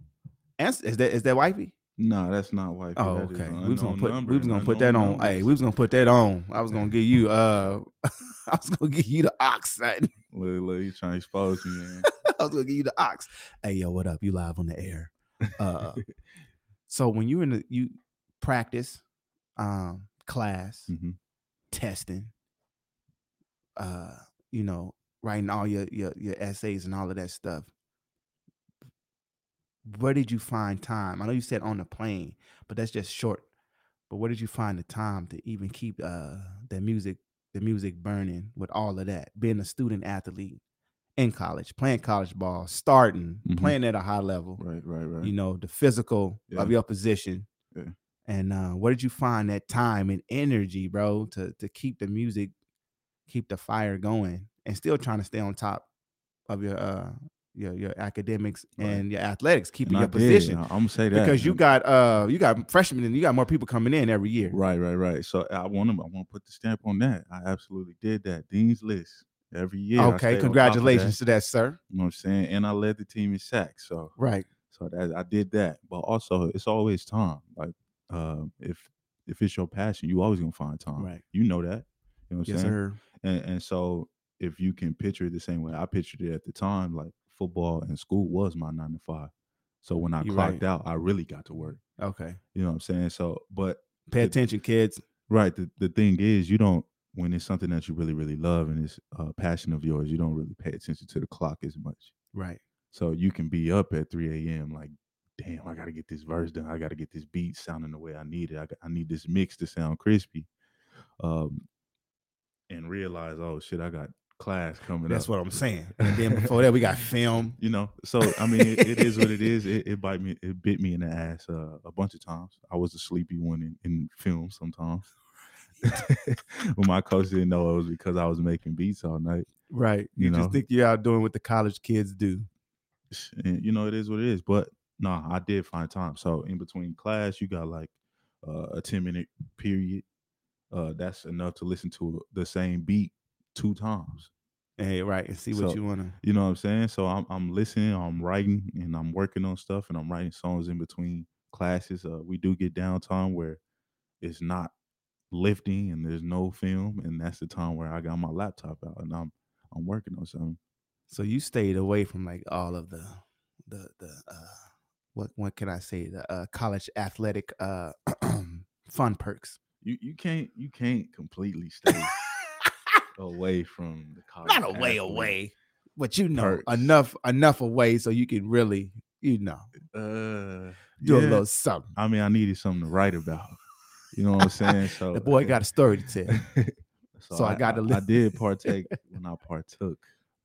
answer? 0.59 0.87
Is 0.87 0.97
that 0.97 1.13
is 1.13 1.23
that 1.25 1.37
wifey? 1.37 1.75
No, 2.01 2.31
that's 2.31 2.53
not 2.53 2.75
white. 2.77 2.95
Oh, 2.97 3.15
That 3.17 3.23
okay. 3.35 3.49
We 3.49 3.71
was 3.71 3.81
gonna 3.83 3.97
put 3.97 4.13
number 4.13 4.33
we 4.33 4.39
was 4.39 4.47
gonna 4.47 4.65
put 4.65 4.79
that 4.79 4.95
on. 4.95 5.19
Hey, 5.19 5.43
we 5.43 5.51
was 5.53 5.61
gonna 5.61 5.73
put 5.73 5.91
that 5.91 6.07
on. 6.07 6.45
I 6.51 6.61
was 6.61 6.71
gonna 6.71 6.87
give 6.89 7.03
you 7.05 7.29
uh, 7.29 7.81
I 8.47 8.57
was 8.57 8.71
gonna 8.71 8.91
give 8.91 9.07
you 9.07 9.25
the 9.25 9.35
ox. 9.41 9.73
son. 9.77 10.09
Look, 10.33 10.63
look, 10.63 10.81
you 10.81 10.93
trying 10.93 11.13
to 11.13 11.17
expose 11.17 11.65
me, 11.65 11.73
man. 11.73 12.03
I 12.39 12.43
was 12.45 12.51
gonna 12.51 12.65
give 12.65 12.77
you 12.77 12.83
the 12.85 12.95
ox. 13.03 13.27
Hey, 13.63 13.73
yo, 13.73 13.91
what 13.91 14.07
up? 14.07 14.19
You 14.23 14.31
live 14.33 14.59
on 14.61 14.67
the 14.67 14.79
air. 14.79 15.11
Uh, 15.59 15.93
so 16.87 17.09
when 17.09 17.29
you 17.29 17.41
in 17.41 17.51
the 17.51 17.65
you 17.69 17.89
practice, 18.41 19.01
um, 19.57 20.03
class, 20.27 20.85
Mhm. 20.89 21.15
testing, 21.73 22.27
uh, 23.77 24.13
you 24.53 24.63
know, 24.63 24.95
writing 25.23 25.51
all 25.51 25.67
your 25.67 25.87
your 25.91 26.13
your 26.17 26.35
essays 26.39 26.85
and 26.85 26.95
all 26.95 27.11
of 27.11 27.17
that 27.17 27.31
stuff. 27.31 27.65
Where 29.99 30.15
did 30.15 30.31
you 30.31 30.39
find 30.39 30.83
time? 30.83 31.23
I 31.23 31.27
know 31.27 31.33
you 31.33 31.41
said 31.41 31.63
on 31.63 31.79
the 31.79 31.85
plane, 31.85 32.37
but 32.67 32.77
that's 32.77 32.91
just 32.91 33.13
short. 33.13 33.45
But 34.11 34.17
where 34.17 34.29
did 34.29 34.41
you 34.41 34.47
find 34.47 34.79
the 34.79 34.83
time 34.85 35.27
to 35.29 35.49
even 35.49 35.71
keep 35.71 36.01
uh 36.03 36.37
the 36.69 36.81
music, 36.81 37.19
the 37.55 37.61
music 37.61 37.97
burning 37.97 38.53
with 38.57 38.71
all 38.73 38.99
of 38.99 39.07
that? 39.07 39.31
Being 39.39 39.61
a 39.61 39.65
student 39.65 40.05
athlete 40.05 40.61
in 41.17 41.33
college, 41.33 41.77
playing 41.77 42.01
college 42.01 42.35
ball, 42.35 42.67
starting, 42.69 43.41
Mhm. 43.49 43.59
playing 43.59 43.85
at 43.85 43.95
a 43.95 44.01
high 44.01 44.21
level 44.21 44.59
Right, 44.61 44.85
right, 44.87 45.05
right. 45.05 45.25
you 45.27 45.33
know 45.33 45.57
the 45.57 45.69
physical 45.69 46.43
Yeah. 46.49 46.63
of 46.63 46.71
your 46.71 46.83
position 46.83 47.47
Yeah. 47.77 47.91
and 48.27 48.53
uh 48.53 48.71
where 48.73 48.93
did 48.93 49.03
you 49.03 49.11
find 49.11 49.51
that 49.51 49.69
time 49.69 50.11
and 50.11 50.23
energy 50.31 50.89
bro 50.89 51.27
to 51.27 51.53
to 51.55 51.69
keep 51.69 51.99
the 51.99 52.07
music 52.07 52.51
keep 53.29 53.49
the 53.49 53.57
fire 53.57 53.99
going 53.99 54.49
and 54.67 54.77
still 54.77 54.99
trying 54.99 55.19
to 55.19 55.25
stay 55.25 55.41
on 55.41 55.55
top 55.55 55.89
of 56.49 56.63
your 56.63 56.79
uh 56.79 57.13
your 57.59 57.75
your 57.75 57.95
academics 57.99 58.65
Right. 58.79 58.89
and 58.89 59.13
your 59.13 59.21
athletics 59.21 59.71
keeping 59.71 59.95
And 59.95 60.01
your 60.01 60.09
did. 60.09 60.31
position 60.31 60.59
I'm 60.59 60.69
gonna 60.69 60.89
say 60.89 61.09
that 61.09 61.21
because 61.25 61.45
you 61.45 61.55
got 61.55 61.85
uh 61.85 62.27
you 62.29 62.39
got 62.39 62.71
freshmen 62.71 63.05
and 63.05 63.15
you 63.15 63.21
got 63.21 63.35
more 63.35 63.47
people 63.47 63.67
coming 63.67 63.93
in 63.95 64.09
every 64.09 64.31
year 64.31 64.51
Right, 64.53 64.79
right, 64.79 64.95
right. 64.95 65.25
So 65.25 65.47
I 65.51 65.67
want 65.67 65.91
to, 65.91 65.95
I 66.03 66.07
want 66.07 66.29
to 66.29 66.33
put 66.33 66.45
the 66.47 66.53
stamp 66.53 66.81
on 66.85 66.99
that. 67.01 67.25
I 67.31 67.41
absolutely 67.45 67.97
did 68.01 68.23
that. 68.25 68.49
Dean's 68.49 68.83
list 68.83 69.25
every 69.55 69.81
year. 69.81 70.01
I 70.01 70.05
stayed 70.05 70.11
on 70.11 70.19
top 70.19 70.25
okay 70.29 70.41
congratulations 70.41 71.19
that, 71.19 71.19
to 71.19 71.25
that 71.33 71.45
sir 71.45 71.79
you 71.91 71.97
know 71.99 72.05
what 72.05 72.07
I'm 72.07 72.13
saying? 72.13 72.47
And 72.47 72.67
I 72.67 72.71
led 72.71 72.99
the 72.99 73.05
team 73.05 73.33
in 73.33 73.39
sacks. 73.39 73.89
So, 73.89 74.13
right 74.17 74.45
so 74.71 74.89
that 74.91 75.13
I 75.17 75.23
did 75.23 75.51
that. 75.53 75.79
But 75.91 76.01
also, 76.01 76.51
it's 76.55 76.67
always 76.67 77.05
time. 77.05 77.41
Like, 77.57 77.75
uh, 78.11 78.43
if 78.61 78.79
if 79.27 79.43
it's 79.43 79.57
your 79.57 79.67
passion, 79.67 80.09
you 80.09 80.23
always 80.23 80.41
gonna 80.41 80.53
find 80.53 80.79
time. 80.79 81.03
right 81.03 81.23
You 81.33 81.45
know 81.45 81.63
that. 81.63 81.85
You 82.31 82.37
know 82.37 82.39
what 82.39 82.49
I'm 82.49 82.55
yes 82.55 82.61
saying? 82.61 82.73
sir 82.73 82.93
And 83.25 83.45
and 83.53 83.63
so 83.63 84.09
if 84.41 84.61
you 84.61 84.73
can 84.73 84.95
picture 84.95 85.27
it 85.27 85.33
the 85.33 85.41
same 85.41 85.63
way 85.63 85.73
I 85.75 85.85
pictured 85.87 86.21
it 86.21 86.33
at 86.33 86.45
the 86.45 86.53
time, 86.53 86.95
like 86.95 87.13
football 87.39 87.83
and 87.83 87.99
school 87.99 88.29
was 88.29 88.57
my 88.57 88.71
nine 88.71 88.93
to 88.93 89.01
five. 89.07 89.29
So 89.81 89.97
when 89.97 90.13
I 90.15 90.23
You 90.23 90.33
clocked 90.33 90.63
right. 90.63 90.69
out, 90.69 90.83
I 90.87 90.95
really 90.95 91.25
got 91.25 91.45
to 91.47 91.55
work. 91.55 91.77
okay 92.03 92.35
You 92.55 92.63
know 92.63 92.69
what 92.69 92.75
I'm 92.75 92.81
saying? 92.81 93.11
So, 93.11 93.39
but 93.51 93.79
pay 94.11 94.21
The- 94.21 94.27
attention 94.27 94.61
kids 94.61 95.01
Right. 95.31 95.55
The 95.55 95.71
the 95.79 95.89
thing 95.91 96.17
is, 96.19 96.49
you 96.51 96.57
don't 96.59 96.85
when 97.15 97.33
it's 97.35 97.45
something 97.45 97.69
that 97.71 97.87
you 97.89 97.95
really 97.95 98.15
really 98.15 98.37
love 98.37 98.69
and 98.71 98.83
it's 98.85 98.99
a 99.19 99.33
passion 99.35 99.73
of 99.75 99.85
yours, 99.85 100.11
you 100.11 100.17
don't 100.19 100.35
really 100.35 100.55
pay 100.59 100.71
attention 100.71 101.07
to 101.07 101.21
the 101.21 101.27
clock 101.27 101.59
as 101.65 101.77
much. 101.77 102.13
Right. 102.33 102.61
So 102.93 103.13
you 103.13 103.31
can 103.31 103.49
be 103.49 103.71
up 103.71 103.93
at 103.93 104.11
3 104.11 104.49
a.m. 104.49 104.71
like, 104.71 104.91
damn, 105.37 105.69
I 105.69 105.75
gotta 105.75 105.93
get 105.93 106.09
this 106.09 106.23
verse 106.23 106.51
done. 106.51 106.67
I 106.67 106.79
gotta 106.79 106.95
get 106.95 107.11
this 107.13 107.25
beat 107.27 107.57
sounding 107.59 107.91
the 107.91 107.99
way 107.99 108.15
I 108.17 108.23
need 108.25 108.51
it. 108.53 108.57
I, 108.57 108.67
got- 108.67 108.79
I 108.83 108.89
need 108.89 109.09
this 109.11 109.29
mix 109.29 109.57
to 109.59 109.67
sound 109.67 109.99
crispy. 109.99 110.47
Um, 111.23 111.61
and 112.71 112.89
realize, 112.91 113.37
oh 113.39 113.61
shit, 113.61 113.81
I 113.81 113.91
got 113.91 114.09
class 114.39 114.79
coming 114.81 115.09
That's 115.09 115.25
up. 115.25 115.31
what 115.31 115.41
I'm 115.41 115.51
saying. 115.51 115.87
And 115.99 116.17
then 116.17 116.35
before 116.37 116.63
that, 116.63 116.73
we 116.73 116.81
got 116.81 116.97
film. 116.97 117.55
you 117.61 117.71
know. 117.71 117.91
So 118.05 118.21
I 118.39 118.47
mean, 118.47 118.61
it, 118.61 118.81
it 118.81 118.99
is 119.01 119.19
what 119.19 119.31
it 119.31 119.43
is. 119.43 119.67
It, 119.67 119.87
it 119.87 120.01
bite 120.01 120.21
me, 120.21 120.37
it 120.43 120.61
bit 120.63 120.81
me 120.81 120.95
in 120.95 121.01
the 121.01 121.07
ass 121.09 121.47
uh, 121.49 121.79
a 121.85 121.93
bunch 121.93 122.15
of 122.15 122.25
times. 122.25 122.59
I 122.71 122.77
was 122.77 122.95
a 122.95 122.99
sleepy 122.99 123.39
one 123.39 123.63
in, 123.63 123.77
in 123.85 124.09
film 124.17 124.51
sometimes. 124.51 125.05
when 126.75 126.89
my 126.89 127.01
coach 127.01 127.31
didn't 127.31 127.49
know 127.51 127.71
it 127.71 127.77
was 127.77 127.87
because 127.87 128.17
I 128.17 128.25
was 128.27 128.41
making 128.41 128.75
beats 128.75 129.05
all 129.05 129.19
night. 129.19 129.47
Right. 129.71 130.09
You, 130.17 130.27
You 130.27 130.31
just 130.31 130.41
know. 130.41 130.49
think 130.53 130.67
you're 130.69 130.87
out 130.87 131.03
doing 131.03 131.23
what 131.23 131.33
the 131.33 131.39
college 131.41 131.81
kids 131.83 132.13
do. 132.15 132.41
and 133.45 133.65
you 133.65 133.73
know 133.73 133.87
it 133.87 133.95
is 133.95 134.11
what 134.11 134.19
it 134.19 134.27
is 134.27 134.43
but 134.43 134.69
no 135.01 135.09
i 135.31 135.39
did 135.39 135.65
find 135.67 135.91
time 135.91 136.15
so 136.15 136.43
in 136.43 136.59
between 136.59 136.95
class 136.95 137.41
you 137.41 137.49
got 137.49 137.67
like 137.67 137.89
uh, 138.47 138.67
a 138.75 138.83
10 138.83 139.03
minute 139.03 139.27
period 139.57 140.03
uh 140.75 140.93
that's 140.95 141.25
enough 141.25 141.55
to 141.55 141.65
listen 141.65 141.89
to 141.89 142.21
the 142.35 142.45
same 142.45 142.83
beat 142.83 143.11
two 143.59 143.75
times 143.75 144.31
Hey, 144.81 145.03
right. 145.03 145.27
And 145.27 145.37
see 145.37 145.55
what 145.55 145.71
So- 145.71 145.75
you 145.75 145.83
want 145.85 146.01
to. 146.03 146.13
you 146.23 146.33
know 146.33 146.43
what 146.45 146.51
i'm 146.51 146.57
saying 146.57 146.89
so 146.89 147.07
i'm, 147.07 147.27
I'm 147.29 147.51
listening 147.53 147.93
i'm 147.95 148.23
writing 148.23 148.71
and 148.75 148.95
i'm 148.97 149.13
working 149.13 149.45
on 149.45 149.57
stuff 149.57 149.87
and 149.89 149.99
i'm 149.99 150.11
writing 150.11 150.31
songs 150.33 150.69
in 150.69 150.79
between 150.79 151.27
classes 151.53 152.05
uh 152.05 152.21
we 152.25 152.37
do 152.39 152.55
get 152.55 152.75
downtime 152.75 153.35
where 153.35 153.59
it's 154.23 154.41
not 154.41 154.71
lifting 155.33 155.91
and 155.93 156.07
there's 156.07 156.23
no 156.23 156.51
film 156.51 157.01
and 157.05 157.21
that's 157.21 157.39
the 157.41 157.47
time 157.47 157.75
where 157.77 157.93
i 157.93 158.01
got 158.01 158.17
my 158.19 158.29
laptop 158.29 158.79
out 158.87 158.97
and 159.03 159.13
i'm 159.15 159.31
i'm 159.77 159.85
working 159.85 160.15
on 160.19 160.25
something 160.27 160.57
So 161.09 161.23
you 161.23 161.41
stayed 161.41 161.77
away 161.77 162.05
from 162.05 162.25
like 162.25 162.45
all 162.51 162.77
of 162.77 162.89
the, 162.91 163.05
the, 163.67 163.89
the, 163.99 164.13
uh, 164.29 164.55
what, 165.15 165.31
what 165.37 165.57
can 165.57 165.69
I 165.69 165.81
say? 165.81 166.09
The 166.09 166.23
uh, 166.33 166.47
college 166.53 166.89
athletic 166.97 167.53
uh, 167.59 167.93
fun 168.91 169.15
perks. 169.17 169.59
you 169.83 169.97
you 170.01 170.15
can't 170.15 170.51
you 170.55 170.71
can't 170.71 171.07
completely 171.15 171.71
stay 171.71 172.01
away 173.19 173.63
from 173.65 174.13
the 174.15 174.23
college. 174.23 174.49
Not 174.49 174.77
away, 174.77 174.97
away, 174.99 175.53
but 175.97 176.17
you 176.19 176.29
know, 176.29 176.43
perks. 176.43 176.73
enough, 176.73 177.15
enough 177.27 177.61
away 177.61 177.99
so 177.99 178.11
you 178.11 178.27
can 178.27 178.49
really, 178.49 178.91
you 179.21 179.39
know, 179.39 179.59
Uh, 179.95 180.73
do 181.03 181.17
a 181.17 181.21
little 181.21 181.47
something. 181.47 181.91
I 181.97 182.09
mean, 182.09 182.21
I 182.21 182.29
needed 182.29 182.57
something 182.59 182.83
to 182.83 182.87
write 182.89 183.15
about. 183.15 183.47
You 184.17 184.25
know 184.25 184.33
what 184.33 184.43
I'm 184.45 184.49
saying? 184.51 184.89
So 184.99 185.13
The 185.15 185.21
boy 185.21 185.45
got 185.45 185.63
a 185.63 185.65
story 185.65 185.99
to 186.03 186.25
tell. 186.25 186.65
so 187.21 187.45
I 187.45 187.55
got 187.55 187.73
to 187.77 187.83
I, 187.83 187.85
li- 187.85 188.01
did 188.07 188.35
partake 188.35 188.87
when 189.11 189.27
I 189.27 189.35
partook. 189.47 189.99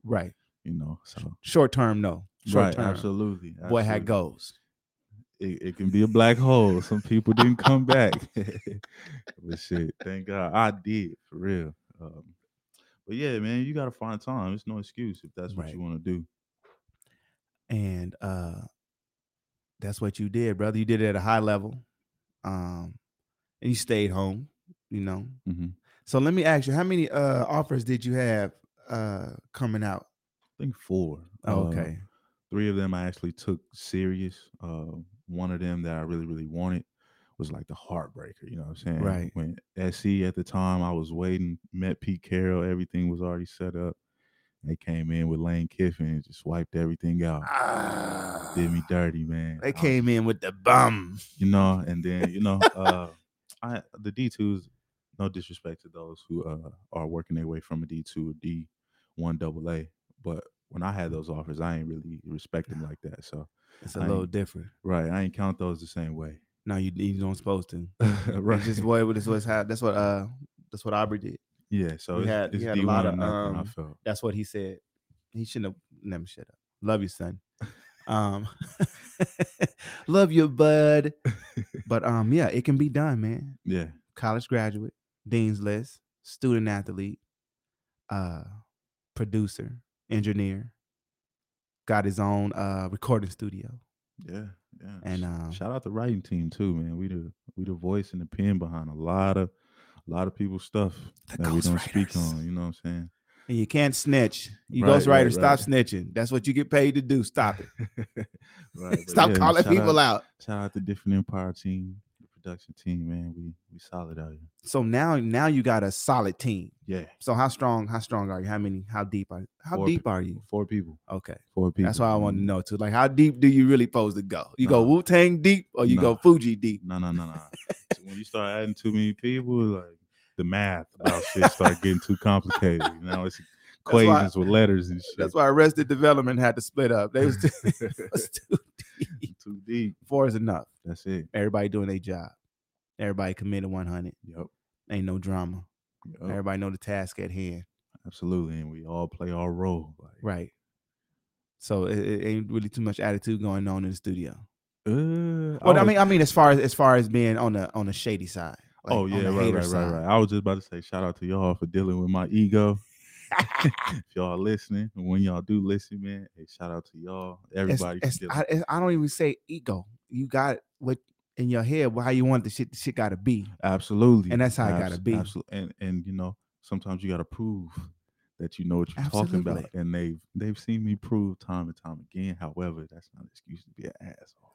Right. 0.03 0.33
You 0.63 0.73
know, 0.73 0.99
so 1.05 1.33
Short 1.41 1.71
term, 1.71 2.01
no. 2.01 2.25
Short 2.45 2.65
right, 2.65 2.75
term. 2.75 2.85
absolutely. 2.85 3.55
Boy 3.69 3.83
had 3.83 4.05
goals. 4.05 4.53
It, 5.39 5.61
it 5.61 5.77
can 5.77 5.89
be 5.89 6.03
a 6.03 6.07
black 6.07 6.37
hole. 6.37 6.81
Some 6.81 7.01
people 7.01 7.33
didn't 7.33 7.57
come 7.57 7.83
back, 7.85 8.13
but 8.35 9.59
shit, 9.59 9.93
thank 10.03 10.27
God 10.27 10.53
I 10.53 10.71
did 10.71 11.11
for 11.29 11.37
real. 11.37 11.73
Um, 12.01 12.23
but 13.07 13.15
yeah, 13.15 13.39
man, 13.39 13.63
you 13.63 13.73
got 13.73 13.85
to 13.85 13.91
find 13.91 14.19
time. 14.21 14.53
It's 14.53 14.67
no 14.67 14.77
excuse 14.79 15.21
if 15.23 15.31
that's 15.35 15.55
what 15.55 15.65
Right. 15.65 15.73
you 15.73 15.81
want 15.81 16.03
to 16.03 16.11
do. 16.11 16.25
and 17.69 18.15
uh 18.21 18.61
that's 19.79 20.01
what 20.01 20.19
you 20.19 20.29
did 20.29 20.57
brother 20.57 20.77
you 20.77 20.85
did 20.85 21.01
it 21.01 21.07
at 21.09 21.15
a 21.15 21.19
high 21.21 21.39
level 21.39 21.83
um 22.43 22.97
and 23.61 23.69
you 23.69 23.75
stayed 23.75 24.11
home 24.11 24.47
you 24.89 25.01
know 25.01 25.27
hmm 25.45 25.67
so 26.05 26.19
let 26.19 26.33
me 26.33 26.43
ask 26.43 26.67
you 26.67 26.73
how 26.73 26.83
many 26.83 27.09
uh 27.09 27.45
offers 27.45 27.83
did 27.83 28.03
you 28.05 28.13
have 28.13 28.51
uh 28.89 29.31
coming 29.53 29.83
out 29.83 30.07
I 30.59 30.63
think 30.63 30.77
four. 30.77 31.23
oh, 31.45 31.51
Uh, 31.51 31.63
okay 31.67 31.97
three 32.51 32.69
of 32.69 32.75
them 32.75 32.93
I 32.93 33.07
actually 33.07 33.31
took 33.31 33.61
serious. 33.73 34.37
Uh, 34.61 34.97
one 35.27 35.51
of 35.51 35.59
them 35.59 35.81
that 35.83 35.97
I 35.97 36.01
really, 36.01 36.27
really 36.27 36.45
wanted 36.45 36.85
was 37.43 37.51
like 37.51 37.67
the 37.67 37.73
heartbreaker. 37.75 38.49
You 38.49 38.57
know 38.57 38.63
what 38.63 38.69
I'm 38.69 38.75
saying? 38.77 38.99
Right. 38.99 39.31
When 39.33 39.57
SC 39.77 40.23
at 40.25 40.35
the 40.35 40.43
time, 40.43 40.81
I 40.81 40.91
was 40.91 41.11
waiting, 41.11 41.59
met 41.73 41.99
Pete 41.99 42.21
Carroll, 42.21 42.63
everything 42.63 43.09
was 43.09 43.21
already 43.21 43.45
set 43.45 43.75
up. 43.75 43.95
They 44.63 44.77
came 44.77 45.11
in 45.11 45.27
with 45.27 45.39
Lane 45.41 45.67
Kiffin 45.67 46.05
and 46.07 46.23
just 46.23 46.45
wiped 46.45 46.75
everything 46.75 47.21
out. 47.23 47.43
Ah, 47.45 48.53
Did 48.55 48.71
me 48.71 48.81
dirty, 48.87 49.25
man. 49.25 49.59
they 49.61 49.71
was- 49.73 49.81
came 49.81 50.07
in 50.07 50.23
with 50.25 50.39
the 50.39 50.51
bum 50.53 51.19
you 51.37 51.47
know, 51.47 51.83
and 51.85 52.03
then 52.03 52.29
you 52.29 52.39
know, 52.39 52.59
uh, 52.75 53.09
I 53.61 53.81
the 53.99 54.11
D 54.11 54.29
twos. 54.29 54.69
No 55.19 55.29
disrespect 55.29 55.83
to 55.83 55.89
those 55.89 56.23
who 56.27 56.43
uh, 56.43 56.69
are 56.91 57.05
working 57.05 57.35
their 57.35 57.45
way 57.45 57.59
from 57.59 57.83
a 57.83 57.85
D 57.85 58.03
two 58.03 58.29
or 58.31 58.33
D 58.41 58.67
one 59.15 59.37
double 59.37 59.69
A, 59.69 59.89
but 60.23 60.43
when 60.69 60.81
I 60.81 60.91
had 60.91 61.11
those 61.11 61.29
offers, 61.29 61.59
I 61.61 61.77
ain't 61.77 61.87
really 61.87 62.19
respect 62.25 62.69
them 62.69 62.81
like 62.81 62.99
that. 63.03 63.23
So 63.23 63.47
it's 63.81 63.95
a 63.95 63.99
I 64.01 64.07
little 64.07 64.25
different 64.25 64.67
right, 64.83 65.09
I 65.11 65.21
ain't 65.23 65.35
count 65.35 65.59
those 65.59 65.79
the 65.81 65.87
same 65.87 66.15
way. 66.15 66.37
No 66.65 66.77
you, 66.77 66.91
you 66.95 67.19
don't 67.19 67.35
supposed 67.35 67.69
to 67.69 67.87
right, 67.99 68.41
right 68.41 68.61
just 68.61 68.81
boy 68.81 69.03
that's 69.13 69.27
what's 69.27 69.45
how 69.45 69.63
that's 69.63 69.81
what 69.81 69.95
uh 69.95 70.25
that's 70.71 70.83
what 70.85 70.93
aubrey 70.93 71.19
did. 71.19 71.37
Yeah. 71.69 71.93
So 71.97 72.17
we 72.17 72.21
it's, 72.23 72.29
had- 72.29 72.51
we 72.51 72.57
it's 72.57 72.65
had 72.65 72.77
a 72.77 72.81
D1 72.81 72.85
lot 72.85 73.05
of, 73.05 73.15
nothing, 73.15 73.55
I 73.55 73.59
um, 73.59 73.65
felt. 73.65 73.97
that's 74.05 74.21
what 74.23 74.33
he 74.35 74.43
said. 74.43 74.79
He 75.31 75.45
shouldn't 75.45 75.73
have 75.73 75.81
never 76.03 76.25
shut 76.27 76.45
up. 76.49 76.55
Love 76.81 77.01
you 77.01 77.07
son. 77.07 77.39
Um 78.05 78.49
love 80.07 80.31
you 80.31 80.49
bud. 80.49 81.13
But 81.87 82.03
um 82.03 82.33
yeah 82.33 82.47
it 82.47 82.65
can 82.65 82.75
be 82.77 82.89
done 82.89 83.21
man. 83.21 83.57
Yeah, 83.63 83.87
college 84.15 84.47
graduate 84.49 84.93
dean's 85.27 85.61
list 85.61 85.99
student 86.21 86.67
athlete 86.67 87.19
uh 88.09 88.43
producer 89.15 89.77
engineer 90.09 90.71
got 91.85 92.03
his 92.03 92.19
own 92.19 92.51
uh 92.53 92.89
recording 92.91 93.29
studio. 93.29 93.69
Yeah, 94.19 94.47
yeah. 94.83 95.11
and 95.11 95.23
um 95.23 95.51
shout 95.51 95.71
out 95.71 95.83
the 95.83 95.91
writing 95.91 96.21
team 96.21 96.49
too, 96.49 96.73
man. 96.73 96.97
We 96.97 97.07
the 97.07 97.31
we 97.55 97.63
the 97.63 97.73
voice 97.73 98.11
and 98.11 98.21
the 98.21 98.25
pen 98.25 98.57
behind 98.57 98.89
a 98.89 98.93
lot 98.93 99.37
of 99.37 99.49
a 100.07 100.11
lot 100.11 100.27
of 100.27 100.35
people's 100.35 100.65
stuff 100.65 100.93
that 101.37 101.51
we 101.51 101.61
don't 101.61 101.79
speak 101.79 102.15
on. 102.15 102.45
You 102.45 102.51
know 102.51 102.61
what 102.61 102.67
I'm 102.67 102.73
saying? 102.73 103.09
and 103.47 103.57
you 103.57 103.67
can't 103.67 103.95
snitch 103.95 104.49
you 104.69 104.85
Right, 104.85 105.01
ghostwriter 105.01 105.23
right, 105.25 105.33
stop 105.33 105.59
right. 105.59 105.67
snitching 105.67 106.13
that's 106.13 106.31
what 106.31 106.47
you 106.47 106.53
get 106.53 106.69
paid 106.69 106.95
to 106.95 107.01
do 107.01 107.23
stop 107.23 107.59
it 107.59 108.27
right. 108.75 108.99
stop 109.09 109.31
yeah, 109.31 109.35
calling 109.35 109.63
people 109.63 109.99
out, 109.99 110.15
out 110.15 110.23
Shout 110.45 110.65
out 110.65 110.73
the 110.73 110.81
different 110.81 111.17
Empire 111.17 111.53
team, 111.53 112.01
production 112.43 112.73
team, 112.83 113.07
man. 113.07 113.33
We 113.35 113.53
we 113.71 113.79
solid 113.79 114.19
out 114.19 114.31
here. 114.31 114.39
so 114.63 114.83
now 114.83 115.15
now 115.17 115.47
you 115.47 115.63
got 115.63 115.83
a 115.83 115.91
solid 115.91 116.37
team 116.37 116.71
Yeah, 116.85 117.05
so 117.19 117.33
how 117.33 117.47
strong 117.47 117.87
how 117.87 117.99
strong 117.99 118.29
are 118.29 118.41
you 118.41 118.47
how 118.47 118.57
many 118.57 118.83
how 118.91 119.03
deep 119.03 119.31
are 119.31 119.45
how 119.63 119.77
Four 119.77 119.87
deep 119.87 120.03
pe- 120.03 120.11
are 120.11 120.21
you 120.21 120.41
four 120.49 120.65
people. 120.65 120.99
okay 121.09 121.35
Four 121.55 121.71
people. 121.71 121.87
that's 121.89 121.99
why 121.99 122.09
i 122.11 122.15
want 122.15 122.37
to 122.37 122.41
Mm. 122.43 122.45
know 122.45 122.61
too 122.61 122.77
like 122.77 122.93
how 122.93 123.07
deep 123.07 123.39
do 123.39 123.47
you 123.47 123.67
really 123.67 123.87
pose 123.87 124.13
to 124.15 124.21
go 124.21 124.51
you 124.57 124.67
go 124.67 124.83
wu-tang 124.83 125.41
deep 125.41 125.67
or 125.73 125.85
you 125.85 125.97
go 125.97 126.15
fuji 126.15 126.55
deep 126.55 126.81
No, 126.83 126.99
no, 126.99 127.11
no, 127.11 127.25
no. 127.25 127.41
When 128.03 128.17
you 128.17 128.25
start 128.25 128.57
adding 128.57 128.73
too 128.75 128.91
many 128.91 129.13
people, 129.13 129.55
like 129.55 129.85
the 130.37 130.43
math 130.43 130.87
about 130.99 131.23
shit 131.33 131.49
start 131.51 131.81
getting 131.81 132.01
too 132.01 132.17
complicated. 132.17 132.81
You 132.99 133.05
know, 133.07 133.25
it's 133.25 133.39
why- 133.39 134.01
equations 134.01 134.35
with 134.35 134.49
letters 134.49 134.89
and 134.89 135.01
shit. 135.01 135.17
That's 135.17 135.33
why 135.33 135.47
Arrested 135.47 135.87
Development 135.87 136.37
had 136.39 136.55
to 136.55 136.61
split 136.61 136.91
up. 136.91 137.13
They 137.13 137.25
was 137.25 137.37
too, 137.41 138.57
too 139.43 139.59
deep. 139.67 139.95
Four 140.07 140.27
is 140.27 140.35
enough. 140.35 140.67
That's 140.85 141.05
it. 141.05 141.27
Everybody 141.33 141.69
doing 141.69 141.87
their 141.87 141.99
job. 141.99 142.29
Everybody 142.99 143.33
committed 143.33 143.69
100. 143.69 144.13
Yep. 144.25 144.45
Ain't 144.91 145.05
no 145.05 145.17
drama. 145.17 145.63
yep. 146.05 146.29
Everybody 146.29 146.59
know 146.59 146.69
the 146.69 146.77
task 146.77 147.19
at 147.19 147.31
hand. 147.31 147.63
Absolutely. 148.05 148.55
And 148.59 148.71
we 148.71 148.85
all 148.85 149.07
play 149.07 149.31
our 149.31 149.51
role. 149.51 149.93
Like, 149.99 150.11
Right. 150.21 150.53
So 151.59 151.85
it, 151.85 151.97
it 151.97 152.25
ain't 152.27 152.51
really 152.51 152.67
too 152.69 152.81
much 152.81 152.99
attitude 152.99 153.41
going 153.41 153.67
on 153.67 153.85
in 153.85 153.91
the 153.91 153.95
studio. 153.95 154.31
Uh, 154.85 154.91
Well, 154.91 155.59
I, 155.61 155.71
was- 155.71 155.87
mean, 155.87 155.97
I 155.97 156.03
mean, 156.05 156.21
as 156.21 156.31
far 156.31 156.51
as 156.51 156.59
as 156.59 156.73
far 156.73 156.95
as 156.97 157.07
being 157.07 157.37
on 157.37 157.53
the 157.53 157.73
on 157.73 157.85
the 157.85 157.93
shady 157.93 158.27
side. 158.27 158.55
like, 158.83 158.93
oh 158.93 159.05
yeah, 159.05 159.29
right, 159.29 159.53
right, 159.53 159.65
right, 159.65 159.91
right. 159.91 160.03
I 160.05 160.17
was 160.17 160.27
just 160.27 160.39
about 160.39 160.55
to 160.55 160.61
say 160.61 160.81
shout 160.81 161.05
out 161.05 161.17
to 161.19 161.25
y'all 161.25 161.55
for 161.55 161.65
dealing 161.65 162.01
with 162.01 162.09
my 162.09 162.27
ego. 162.27 162.79
if 163.65 164.03
y'all 164.15 164.37
listening, 164.37 164.89
and 164.95 165.07
when 165.07 165.21
y'all 165.21 165.41
do 165.41 165.65
listen, 165.65 166.01
man, 166.01 166.27
hey, 166.35 166.45
shout 166.45 166.71
out 166.71 166.85
to 166.85 166.97
y'all. 166.97 167.39
Everybody. 167.55 167.99
for 167.99 168.07
it's- 168.07 168.19
I, 168.29 168.41
it's- 168.41 168.63
I 168.67 168.79
don't 168.79 168.91
even 168.91 169.07
say 169.09 169.37
ego. 169.47 169.85
You 170.09 170.27
got 170.27 170.57
what 170.79 170.99
in 171.37 171.49
your 171.49 171.63
head, 171.63 171.91
how 171.95 172.09
you 172.11 172.25
want 172.25 172.43
the 172.43 172.49
shit, 172.49 172.69
the 172.69 172.75
shit 172.77 172.93
got 172.95 173.09
to 173.09 173.17
be. 173.17 173.47
Absolutely. 173.63 174.31
And 174.31 174.39
that's 174.41 174.55
how 174.57 174.67
it 174.67 174.79
gotta 174.79 175.01
be. 175.01 175.15
Absolutely. 175.15 175.57
And 175.57 175.73
and 175.79 176.05
you 176.05 176.13
know, 176.13 176.35
sometimes 176.61 177.01
you 177.03 177.09
gotta 177.09 177.25
prove 177.25 177.71
that 178.39 178.59
you 178.59 178.65
know 178.65 178.77
what 178.79 178.95
you're 178.95 179.05
talking 179.05 179.39
about. 179.39 179.65
And 179.73 179.93
they've 179.95 180.19
they've 180.35 180.57
seen 180.59 180.83
me 180.85 180.95
prove 180.95 181.39
time 181.39 181.67
and 181.69 181.77
time 181.77 182.05
again. 182.11 182.37
However, 182.39 182.87
that's 182.91 183.09
not 183.15 183.23
an 183.23 183.29
excuse 183.31 183.63
to 183.63 183.69
be 183.71 183.85
an 183.85 183.93
asshole. 184.01 184.53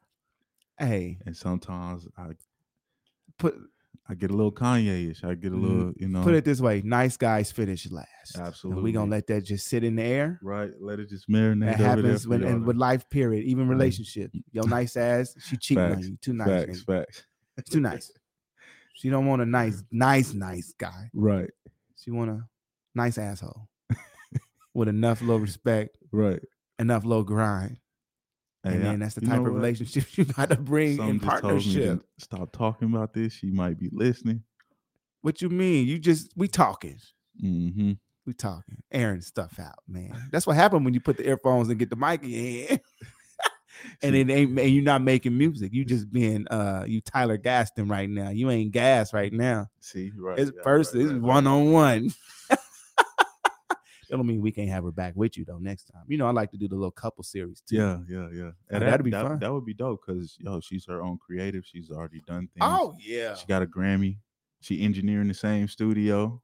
Hey, 0.78 1.18
And 1.26 1.36
sometimes 1.36 2.06
I 2.16 2.28
put 3.38 3.56
I 4.10 4.14
get 4.14 4.30
a 4.30 4.34
little 4.34 4.50
Kanye-ish. 4.52 5.22
I 5.22 5.34
get 5.34 5.52
a 5.52 5.54
Mhm. 5.56 5.60
little, 5.62 5.92
you 5.96 6.08
know, 6.08 6.22
put 6.22 6.34
it 6.34 6.44
this 6.44 6.60
way: 6.62 6.80
nice 6.82 7.16
guys 7.18 7.52
finish 7.52 7.90
last. 7.90 8.08
And 8.34 8.42
we 8.42 8.48
Absolutely. 8.48 8.92
gonna 8.92 9.10
let 9.10 9.26
that 9.26 9.42
just 9.44 9.66
sit 9.68 9.84
in 9.84 9.96
the 9.96 10.02
air. 10.02 10.38
right. 10.42 10.70
Let 10.80 10.98
it 10.98 11.08
just 11.10 11.28
marinate. 11.28 11.76
That 11.76 11.80
over 11.92 12.02
there 12.02 12.10
happens 12.12 12.26
when 12.26 12.42
and 12.42 12.64
with 12.66 12.76
life. 12.76 13.08
Period. 13.10 13.44
Even 13.44 13.68
relationship. 13.68 14.32
Your 14.52 14.66
nice 14.66 14.96
ass, 14.96 15.34
she 15.40 15.56
cheating 15.58 15.82
on 15.84 15.98
you. 16.00 16.16
Too 16.22 16.32
nice. 16.32 16.48
facts, 16.48 16.82
nigga. 16.84 16.86
facts. 17.04 17.26
Too 17.70 17.80
nice. 17.80 18.10
She 18.94 19.10
don't 19.10 19.26
want 19.26 19.42
a 19.42 19.46
nice, 19.46 19.82
nice, 19.92 20.32
nice 20.32 20.72
guy. 20.78 21.10
Right. 21.12 21.50
She 21.96 22.10
want 22.10 22.30
a 22.30 22.48
nice 22.94 23.18
asshole 23.18 23.68
with 24.74 24.88
enough 24.88 25.20
low 25.22 25.36
respect, 25.36 25.98
Right. 26.12 26.40
enough 26.78 27.04
low 27.04 27.22
grind. 27.24 27.76
And 28.74 28.84
then 28.84 28.98
that's 29.00 29.14
the 29.14 29.22
type 29.22 29.40
of 29.40 29.46
relationship 29.46 30.04
you 30.16 30.24
got 30.24 30.50
to 30.50 30.56
bring 30.56 30.96
Something 30.96 31.16
in 31.16 31.20
just 31.20 31.40
told 31.40 31.54
me 31.54 31.60
to 31.60 31.60
partnership. 31.70 32.06
Stop 32.18 32.52
talking 32.52 32.92
about 32.92 33.14
this. 33.14 33.32
She 33.32 33.50
might 33.50 33.78
be 33.78 33.88
listening. 33.92 34.42
What 35.22 35.42
you 35.42 35.48
mean? 35.48 35.86
You 35.86 35.98
just 35.98 36.30
we 36.36 36.48
talking. 36.48 36.98
Mm-hmm. 37.42 37.92
We 38.26 38.34
talking, 38.34 38.82
airing 38.92 39.22
stuff 39.22 39.58
out, 39.58 39.78
man. 39.88 40.28
That's 40.30 40.46
what 40.46 40.56
happened 40.56 40.84
when 40.84 40.92
you 40.92 41.00
put 41.00 41.16
the 41.16 41.26
earphones 41.26 41.70
and 41.70 41.78
get 41.78 41.88
the 41.88 41.96
mic 41.96 42.22
in, 42.22 42.28
your 42.28 42.66
hand. 42.68 42.80
and 44.02 44.14
it 44.14 44.30
ain't 44.30 44.58
and 44.58 44.70
you're 44.70 44.84
not 44.84 45.02
making 45.02 45.36
music. 45.36 45.72
You 45.72 45.84
just 45.84 46.12
being 46.12 46.46
uh 46.48 46.84
you 46.86 47.00
Tyler 47.00 47.36
Gaston 47.36 47.88
right 47.88 48.08
now. 48.08 48.30
You 48.30 48.50
ain't 48.50 48.72
gas 48.72 49.12
right 49.12 49.32
now. 49.32 49.68
See, 49.80 50.12
right. 50.16 50.38
It's 50.38 50.52
yeah, 50.54 50.62
person, 50.62 51.00
right, 51.00 51.14
it's 51.16 51.22
one 51.22 51.46
on 51.46 51.72
one. 51.72 52.12
That 54.08 54.16
don't 54.16 54.26
mean 54.26 54.40
we 54.40 54.52
can't 54.52 54.68
have 54.70 54.84
her 54.84 54.90
back 54.92 55.14
with 55.16 55.36
you 55.36 55.44
though 55.44 55.58
next 55.58 55.84
time. 55.84 56.02
You 56.08 56.16
know, 56.18 56.26
I 56.26 56.30
like 56.30 56.50
to 56.52 56.56
do 56.56 56.66
the 56.68 56.74
little 56.74 56.90
couple 56.90 57.22
series 57.24 57.60
too. 57.60 57.76
Yeah, 57.76 57.98
yeah, 58.08 58.28
yeah. 58.32 58.50
And 58.70 58.82
that'd 58.82 59.04
be 59.04 59.10
that, 59.10 59.26
fun. 59.26 59.38
That 59.38 59.52
would 59.52 59.64
be 59.66 59.74
dope 59.74 60.00
because 60.06 60.36
yo, 60.38 60.60
she's 60.60 60.86
her 60.86 61.02
own 61.02 61.18
creative. 61.18 61.64
She's 61.66 61.90
already 61.90 62.20
done 62.26 62.48
things. 62.54 62.60
Oh 62.60 62.94
yeah. 62.98 63.34
She 63.34 63.46
got 63.46 63.62
a 63.62 63.66
Grammy. 63.66 64.18
She 64.60 64.82
engineer 64.82 65.20
in 65.20 65.28
the 65.28 65.34
same 65.34 65.68
studio. 65.68 66.42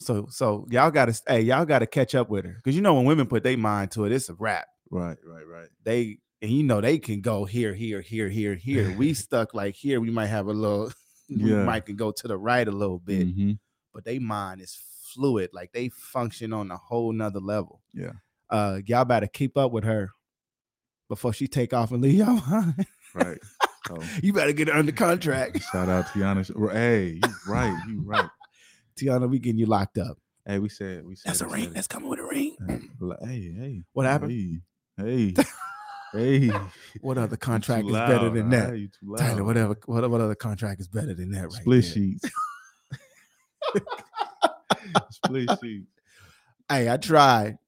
So 0.00 0.26
so 0.30 0.66
y'all 0.70 0.90
gotta 0.90 1.18
hey, 1.26 1.40
y'all 1.42 1.64
gotta 1.64 1.86
catch 1.86 2.14
up 2.14 2.28
with 2.28 2.44
her. 2.44 2.60
Cause 2.64 2.74
you 2.74 2.80
know 2.82 2.94
when 2.94 3.04
women 3.04 3.26
put 3.26 3.42
their 3.42 3.56
mind 3.58 3.90
to 3.92 4.04
it, 4.04 4.12
it's 4.12 4.28
a 4.28 4.34
wrap. 4.34 4.66
Right, 4.90 5.16
right, 5.24 5.46
right. 5.46 5.68
They 5.82 6.18
and 6.42 6.50
you 6.50 6.62
know 6.62 6.80
they 6.80 6.98
can 6.98 7.20
go 7.22 7.44
here, 7.44 7.74
here, 7.74 8.00
here, 8.00 8.28
here, 8.28 8.54
here. 8.54 8.94
We 8.96 9.14
stuck 9.14 9.54
like 9.54 9.74
here. 9.74 10.00
We 10.00 10.10
might 10.10 10.26
have 10.26 10.46
a 10.46 10.52
little 10.52 10.92
we 11.28 11.50
Yeah. 11.52 11.64
might 11.64 11.86
can 11.86 11.96
go 11.96 12.12
to 12.12 12.28
the 12.28 12.36
right 12.36 12.66
a 12.66 12.72
little 12.72 12.98
bit, 12.98 13.26
Mhm. 13.34 13.58
but 13.92 14.04
they 14.04 14.18
mind 14.18 14.60
is 14.60 14.76
fluid. 15.14 15.50
Like 15.52 15.72
they 15.72 15.88
function 15.88 16.52
on 16.52 16.70
a 16.70 16.76
whole 16.76 17.12
nother 17.12 17.40
level. 17.40 17.80
Yeah. 17.92 18.12
Uh 18.50 18.80
y'all 18.86 19.04
better 19.04 19.26
keep 19.26 19.56
up 19.56 19.72
with 19.72 19.84
her 19.84 20.10
before 21.08 21.32
she 21.32 21.46
take 21.48 21.72
off 21.72 21.90
and 21.92 22.02
leave 22.02 22.14
y'all 22.14 22.34
behind. 22.34 22.86
Right. 23.14 23.38
So 23.86 23.98
you 24.22 24.32
better 24.32 24.52
get 24.52 24.68
her 24.68 24.74
under 24.74 24.92
contract. 24.92 25.62
shout 25.72 25.88
out 25.88 26.06
Tiana. 26.06 26.72
Hey, 26.72 27.20
you 27.22 27.34
right, 27.46 27.76
you 27.88 28.02
right. 28.04 28.28
Tiana, 28.98 29.28
we 29.28 29.38
getting 29.38 29.58
you 29.58 29.66
locked 29.66 29.98
up. 29.98 30.18
Hey, 30.46 30.58
we 30.58 30.68
said 30.68 31.04
we 31.06 31.16
said 31.16 31.30
That's 31.30 31.40
a 31.40 31.46
ring. 31.46 31.72
That's 31.72 31.86
coming 31.86 32.08
with 32.08 32.20
a 32.20 32.24
ring. 32.24 32.56
Hey, 33.22 33.52
hey. 33.58 33.82
What 33.92 34.06
happened? 34.06 34.62
Hey, 34.96 35.34
hey. 35.36 36.46
hey. 36.48 36.52
What 37.02 37.18
other 37.18 37.36
contract 37.36 37.86
is 37.86 37.92
better 37.92 38.30
than 38.30 38.48
that? 38.50 38.78
You. 38.78 38.88
Tyler, 39.18 39.44
whatever, 39.44 39.76
what, 39.84 40.08
what 40.08 40.20
other 40.20 40.34
contract 40.34 40.80
is 40.80 40.88
better 40.88 41.12
than 41.12 41.30
that 41.32 41.42
right 41.42 41.52
Split 41.52 41.82
there? 41.82 41.92
sheets. 41.92 42.30
Split 45.10 45.50
sheets. 45.62 45.86
Hey, 46.68 46.90
I 46.90 46.96
tried. 46.96 47.58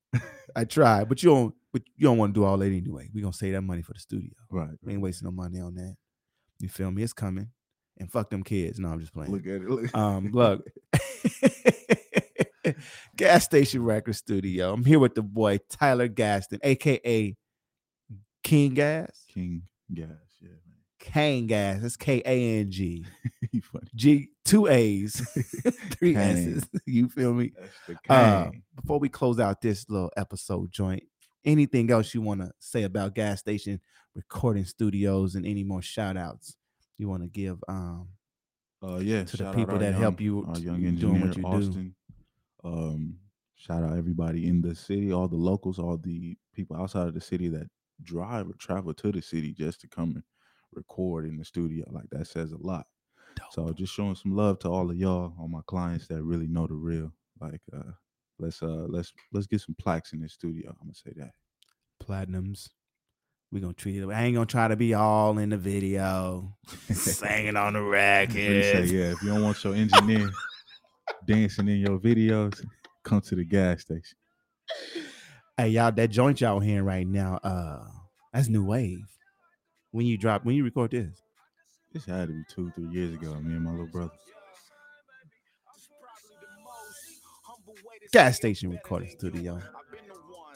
I 0.54 0.64
tried, 0.64 1.08
but 1.08 1.22
you 1.22 1.30
don't 1.30 1.54
but 1.72 1.82
you 1.96 2.04
don't 2.04 2.16
want 2.16 2.34
to 2.34 2.40
do 2.40 2.44
all 2.44 2.56
that 2.56 2.66
anyway. 2.66 3.10
We're 3.12 3.22
gonna 3.22 3.32
save 3.32 3.52
that 3.52 3.62
money 3.62 3.82
for 3.82 3.92
the 3.92 4.00
studio. 4.00 4.30
Right. 4.50 4.70
We 4.82 4.94
ain't 4.94 5.02
wasting 5.02 5.26
no 5.26 5.32
money 5.32 5.60
on 5.60 5.74
that. 5.74 5.96
You 6.58 6.68
feel 6.68 6.90
me? 6.90 7.02
It's 7.02 7.12
coming. 7.12 7.50
And 7.98 8.10
fuck 8.10 8.30
them 8.30 8.42
kids. 8.42 8.78
No, 8.78 8.88
I'm 8.88 9.00
just 9.00 9.12
playing. 9.12 9.32
Look 9.32 9.46
at 9.46 9.62
it. 9.62 9.68
Look. 9.68 9.94
Um, 9.94 10.30
look. 10.32 10.66
Gas 13.16 13.44
Station 13.44 13.82
Record 13.82 14.16
Studio. 14.16 14.72
I'm 14.72 14.84
here 14.84 14.98
with 14.98 15.14
the 15.14 15.22
boy 15.22 15.58
Tyler 15.68 16.08
Gaston, 16.08 16.60
aka 16.62 17.36
King 18.42 18.74
Gas. 18.74 19.24
King 19.32 19.62
gas. 19.92 20.08
Kang 21.06 21.46
Gas. 21.46 21.80
That's 21.82 21.96
K 21.96 22.20
A 22.26 22.58
N 22.60 22.70
G. 22.70 23.04
G 23.94 24.28
two 24.44 24.66
A's, 24.66 25.20
three 25.92 26.14
Kang. 26.14 26.36
S's. 26.36 26.64
You 26.84 27.08
feel 27.08 27.32
me? 27.32 27.52
Uh, 28.08 28.50
before 28.74 28.98
we 28.98 29.08
close 29.08 29.38
out 29.40 29.60
this 29.60 29.88
little 29.88 30.10
episode 30.16 30.70
joint, 30.72 31.04
anything 31.44 31.90
else 31.90 32.12
you 32.12 32.20
want 32.22 32.40
to 32.40 32.50
say 32.58 32.82
about 32.82 33.14
gas 33.14 33.40
station 33.40 33.80
recording 34.14 34.64
studios 34.64 35.34
and 35.36 35.46
any 35.46 35.62
more 35.62 35.82
shout 35.82 36.16
outs 36.16 36.56
you 36.98 37.06
want 37.08 37.22
to 37.22 37.28
give 37.28 37.58
um 37.68 38.08
Uh, 38.82 38.96
yeah. 38.96 39.22
to 39.24 39.36
the 39.36 39.52
people 39.52 39.78
that 39.78 39.94
help 39.94 40.20
you 40.20 40.42
doing 40.54 41.20
what 41.20 41.36
you 41.36 41.42
do. 41.42 41.46
Austin. 41.46 41.94
Um, 42.64 43.16
shout 43.54 43.82
out 43.84 43.96
everybody 43.96 44.48
in 44.48 44.60
the 44.60 44.74
city, 44.74 45.12
all 45.12 45.28
the 45.28 45.36
locals, 45.36 45.78
all 45.78 45.98
the 45.98 46.36
people 46.54 46.76
outside 46.76 47.06
of 47.08 47.14
the 47.14 47.20
city 47.20 47.48
that 47.48 47.68
drive 48.02 48.48
or 48.48 48.54
travel 48.54 48.92
to 48.94 49.12
the 49.12 49.22
city 49.22 49.52
just 49.52 49.80
to 49.82 49.88
come 49.88 50.10
and 50.14 50.22
record 50.76 51.26
in 51.26 51.36
the 51.36 51.44
studio. 51.44 51.84
Like 51.90 52.08
that 52.12 52.26
says 52.26 52.52
a 52.52 52.58
lot. 52.58 52.86
So 53.50 53.70
just 53.72 53.92
showing 53.94 54.14
some 54.14 54.34
love 54.34 54.58
to 54.60 54.68
all 54.68 54.90
of 54.90 54.96
y'all, 54.96 55.34
all 55.38 55.48
my 55.48 55.60
clients 55.66 56.06
that 56.08 56.22
really 56.22 56.46
know 56.46 56.66
the 56.66 56.74
real. 56.74 57.12
Like, 57.40 57.60
uh, 57.76 57.92
let's 58.38 58.62
uh, 58.62 58.86
let's 58.88 59.12
let's 59.32 59.46
get 59.46 59.60
some 59.60 59.74
plaques 59.78 60.12
in 60.12 60.20
this 60.20 60.32
studio. 60.32 60.70
I'm 60.70 60.76
gonna 60.88 60.94
say 60.94 61.12
that. 61.16 61.32
platinums 62.02 62.68
we 63.52 63.60
gonna 63.60 63.72
treat 63.72 64.02
it 64.02 64.08
i 64.10 64.24
ain't 64.24 64.34
gonna 64.34 64.44
try 64.44 64.66
to 64.68 64.76
be 64.76 64.92
all 64.92 65.38
in 65.38 65.50
the 65.50 65.56
video 65.56 66.52
singing 66.90 67.56
on 67.56 67.74
the 67.74 67.80
record 67.98 68.34
yeah, 68.36 69.12
if 69.12 69.22
you 69.22 69.28
don't 69.28 69.42
want 69.42 69.62
your 69.62 69.74
engineer 69.74 70.30
dancing 71.26 71.68
in 71.68 71.78
your 71.78 71.98
videos, 71.98 72.60
come 73.04 73.20
to 73.20 73.36
the 73.36 73.44
gas 73.44 73.82
station. 73.82 74.16
hey 75.56 75.68
y'all 75.68 75.92
that 75.92 76.08
joint 76.10 76.40
y'all 76.40 76.58
hearing 76.60 76.84
right 76.84 77.06
now 77.06 77.36
uh 77.44 77.84
that's 78.32 78.48
new 78.48 78.64
wave 78.64 79.06
when 79.96 80.04
you 80.04 80.18
drop 80.18 80.44
when 80.44 80.54
you 80.54 80.62
record 80.62 80.90
this 80.90 81.22
This 81.94 82.04
had 82.04 82.28
to 82.28 82.34
be 82.34 82.42
two, 82.54 82.70
three 82.74 82.88
years 82.88 83.14
ago. 83.14 83.34
Me 83.36 83.54
and 83.54 83.64
my 83.64 83.70
little 83.70 83.86
brother. 83.86 84.12
gas 88.12 88.36
station 88.36 88.70
recording 88.70 89.08
studio 89.10 89.60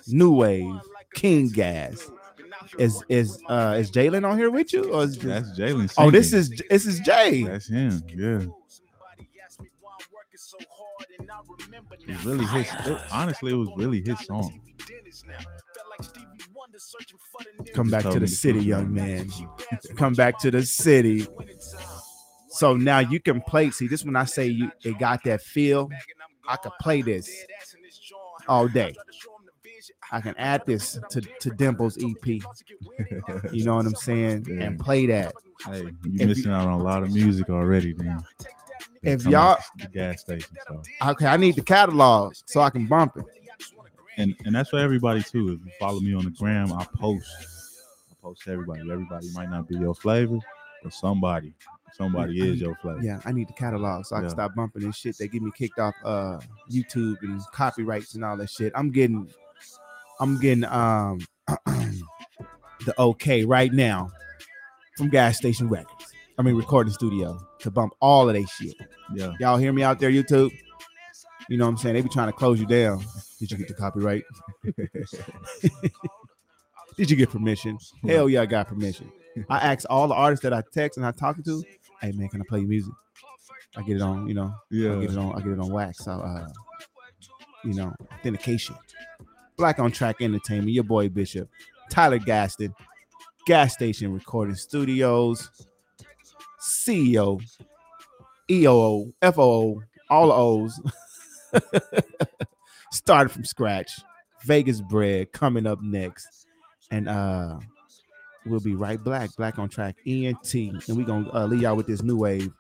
new 0.07 0.33
wave 0.33 0.81
king 1.15 1.49
gas 1.49 2.09
is 2.79 3.03
is 3.09 3.43
uh 3.49 3.77
is 3.79 3.91
jalen 3.91 4.25
on 4.29 4.39
here 4.39 4.51
with 4.51 4.73
you 4.73 4.85
or 4.93 5.03
is 5.05 5.17
just, 5.17 5.27
That's 5.27 5.59
Jalen. 5.59 5.93
oh 5.99 6.11
this 6.11 6.33
is 6.33 6.49
this 6.71 6.87
is 6.87 7.01
jay 7.01 7.43
that's 7.43 7.69
him. 7.69 8.03
Yeah, 8.15 8.43
it 12.09 12.25
really 12.25 12.45
his. 12.47 12.67
It, 12.87 12.99
honestly, 13.13 13.53
it 13.53 13.57
was 13.57 13.69
really 13.77 14.03
his 14.03 14.19
song. 14.21 14.61
Come 17.75 17.91
back 17.91 18.03
to 18.05 18.19
the 18.21 18.29
city 18.29 18.61
young 18.61 18.93
man 18.93 19.29
come 19.97 20.15
back 20.15 20.39
to 20.39 20.51
the 20.51 20.63
city 20.65 21.27
so 22.49 22.75
now 22.77 22.99
you 22.99 23.21
can 23.21 23.41
play 23.43 23.71
see 23.71 23.87
this 23.87 24.05
when 24.05 24.17
i 24.17 24.25
say 24.25 24.47
you 24.47 24.71
it 24.83 24.99
got 24.99 25.23
that 25.25 25.41
feel 25.43 25.89
i 26.49 26.57
could 26.57 26.73
play 26.81 27.03
this 27.03 27.45
all 28.49 28.67
day 28.69 28.95
i 30.13 30.21
can 30.21 30.35
add 30.37 30.63
this 30.67 30.99
to, 31.11 31.21
to 31.41 31.51
dimple's 31.51 31.97
ep 31.99 32.27
you 33.53 33.65
know 33.65 33.77
what 33.77 33.87
i'm 33.87 33.95
saying 33.95 34.45
Yeah. 34.49 34.65
and 34.67 34.79
play 34.79 35.07
that 35.07 35.35
Hey, 35.67 35.81
If 35.81 36.21
you 36.21 36.27
missing 36.27 36.53
out 36.53 36.67
on 36.67 36.81
a 36.81 36.83
lot 36.83 37.03
of 37.03 37.13
music 37.13 37.51
already. 37.51 37.93
man. 37.93 38.23
If 39.03 39.27
y'all- 39.27 39.35
out 39.53 39.59
to 39.79 39.87
the 39.87 39.93
gas 39.93 40.23
station. 40.23 40.57
So, 40.67 40.83
okay 41.11 41.27
i 41.27 41.37
need 41.37 41.57
the 41.57 41.61
catalog 41.63 42.33
so 42.47 42.63
i 42.63 42.71
can 42.71 42.87
bump 42.87 43.19
it 43.19 43.25
and 44.21 44.35
and 44.45 44.55
that's 44.55 44.71
for 44.71 44.79
everybody 44.79 45.23
too. 45.23 45.53
If 45.61 45.67
you 45.67 45.73
follow 45.79 46.01
me 46.01 46.15
on 46.15 46.25
the 46.25 46.31
gram, 46.31 46.73
I 46.73 46.85
post. 46.99 47.27
I 48.11 48.15
post 48.23 48.43
everybody. 48.49 48.83
Everybody 48.91 49.29
might 49.35 49.51
not 49.51 49.69
be 49.69 49.77
your 49.77 49.95
flavor, 49.95 50.39
but 50.83 50.93
somebody, 50.93 51.53
somebody 51.93 52.41
is 52.49 52.61
your 52.61 52.75
flavor. 52.77 53.01
yeah 53.03 53.19
i 53.25 53.33
need 53.33 53.49
the 53.49 53.53
catalog 53.53 54.05
so 54.07 54.15
i 54.17 54.21
can 54.21 54.31
stop 54.31 54.55
bumping 54.55 54.83
this 54.83 54.97
shit 54.97 55.19
they 55.19 55.27
get 55.29 55.43
me 55.43 55.51
kicked 55.57 55.79
off 55.79 55.95
uh 56.05 56.39
youtube 56.71 57.17
and 57.23 57.41
copyrights 57.53 58.15
and 58.15 58.25
all 58.25 58.37
that 58.37 58.49
shit 58.49 58.73
i'm 58.77 58.91
getting 58.91 59.29
i'm 60.21 60.39
getting 60.41 60.65
um 60.65 61.19
the 62.87 62.95
okay 62.99 63.45
right 63.45 63.73
now 63.73 64.11
from 64.97 65.09
gas 65.11 65.37
station 65.37 65.69
records 65.69 66.13
i 66.39 66.43
mean 66.43 66.55
recording 66.55 66.93
studio 66.93 67.39
to 67.59 67.71
bump 67.71 67.93
all 68.01 68.29
of 68.29 68.35
that 68.35 68.49
shit 68.49 68.75
Yeah. 69.15 69.33
y'all 69.41 69.57
hear 69.59 69.73
me 69.73 69.83
out 69.83 69.99
there 69.99 70.11
youtube 70.11 70.51
you 71.49 71.57
know 71.59 71.65
what 71.65 71.71
i'm 71.73 71.77
saying 71.77 71.97
they 71.97 72.03
be 72.03 72.09
trying 72.09 72.29
to 72.29 72.33
close 72.33 72.61
you 72.61 72.67
down 72.67 73.05
did 73.41 73.51
you 73.51 73.57
get 73.59 73.67
the 73.67 73.75
copyright 73.75 74.23
did 76.97 77.11
you 77.11 77.17
get 77.17 77.31
permission 77.31 77.77
hell 78.07 78.29
yeah 78.29 78.43
i 78.43 78.47
got 78.47 78.69
permission 78.69 79.11
i 79.49 79.59
asked 79.59 79.87
all 79.91 80.07
the 80.07 80.15
artists 80.15 80.43
that 80.43 80.53
i 80.53 80.63
text 80.73 80.97
and 80.99 81.07
i 81.07 81.11
talking 81.11 81.43
to 81.43 81.65
hey 82.01 82.13
man 82.13 82.29
can 82.29 82.41
i 82.41 82.45
play 82.49 82.61
your 82.61 82.69
music 82.69 82.93
i 83.77 83.83
get 83.83 83.97
it 83.97 84.03
on 84.03 84.29
you 84.29 84.35
know 84.35 84.55
yeah, 84.71 84.97
I 84.97 85.01
get 85.01 85.11
it 85.11 85.19
on. 85.19 85.35
I 85.35 85.39
get 85.41 85.53
it 85.53 85.59
on 85.59 85.71
wax. 85.73 86.05
So, 86.05 86.13
uh, 86.13 86.47
you 87.65 87.75
know, 87.75 87.93
authentication. 88.13 88.77
Black 89.57 89.79
on 89.79 89.91
Track 89.91 90.23
Entertainment. 90.23 90.71
Your 90.71 90.85
boy 90.85 91.09
Bishop, 91.09 91.49
Tyler 91.91 92.19
Gaston, 92.19 92.75
Gas 93.47 93.75
Station 93.75 94.13
Recording 94.13 94.55
Studios, 94.55 95.51
CEO, 96.61 97.43
EOO, 98.49 99.13
FOO, 99.35 99.83
all 100.09 100.27
the 100.29 100.35
O's. 100.35 100.81
Started 102.93 103.31
from 103.31 103.45
scratch. 103.45 104.01
Vegas 104.45 104.81
bread 104.81 105.33
coming 105.33 105.67
up 105.67 105.81
next, 105.83 106.47
and 106.91 107.09
uh, 107.09 107.59
we'll 108.47 108.61
be 108.61 108.75
right 108.75 109.03
back. 109.03 109.31
Black 109.37 109.59
on 109.59 109.69
Track 109.69 109.97
ENT, 110.07 110.55
and 110.55 110.97
we're 110.97 111.05
gonna 111.05 111.31
uh, 111.33 111.47
leave 111.47 111.63
y'all 111.63 111.77
with 111.77 111.87
this 111.87 112.03
new 112.03 112.17
wave. 112.17 112.51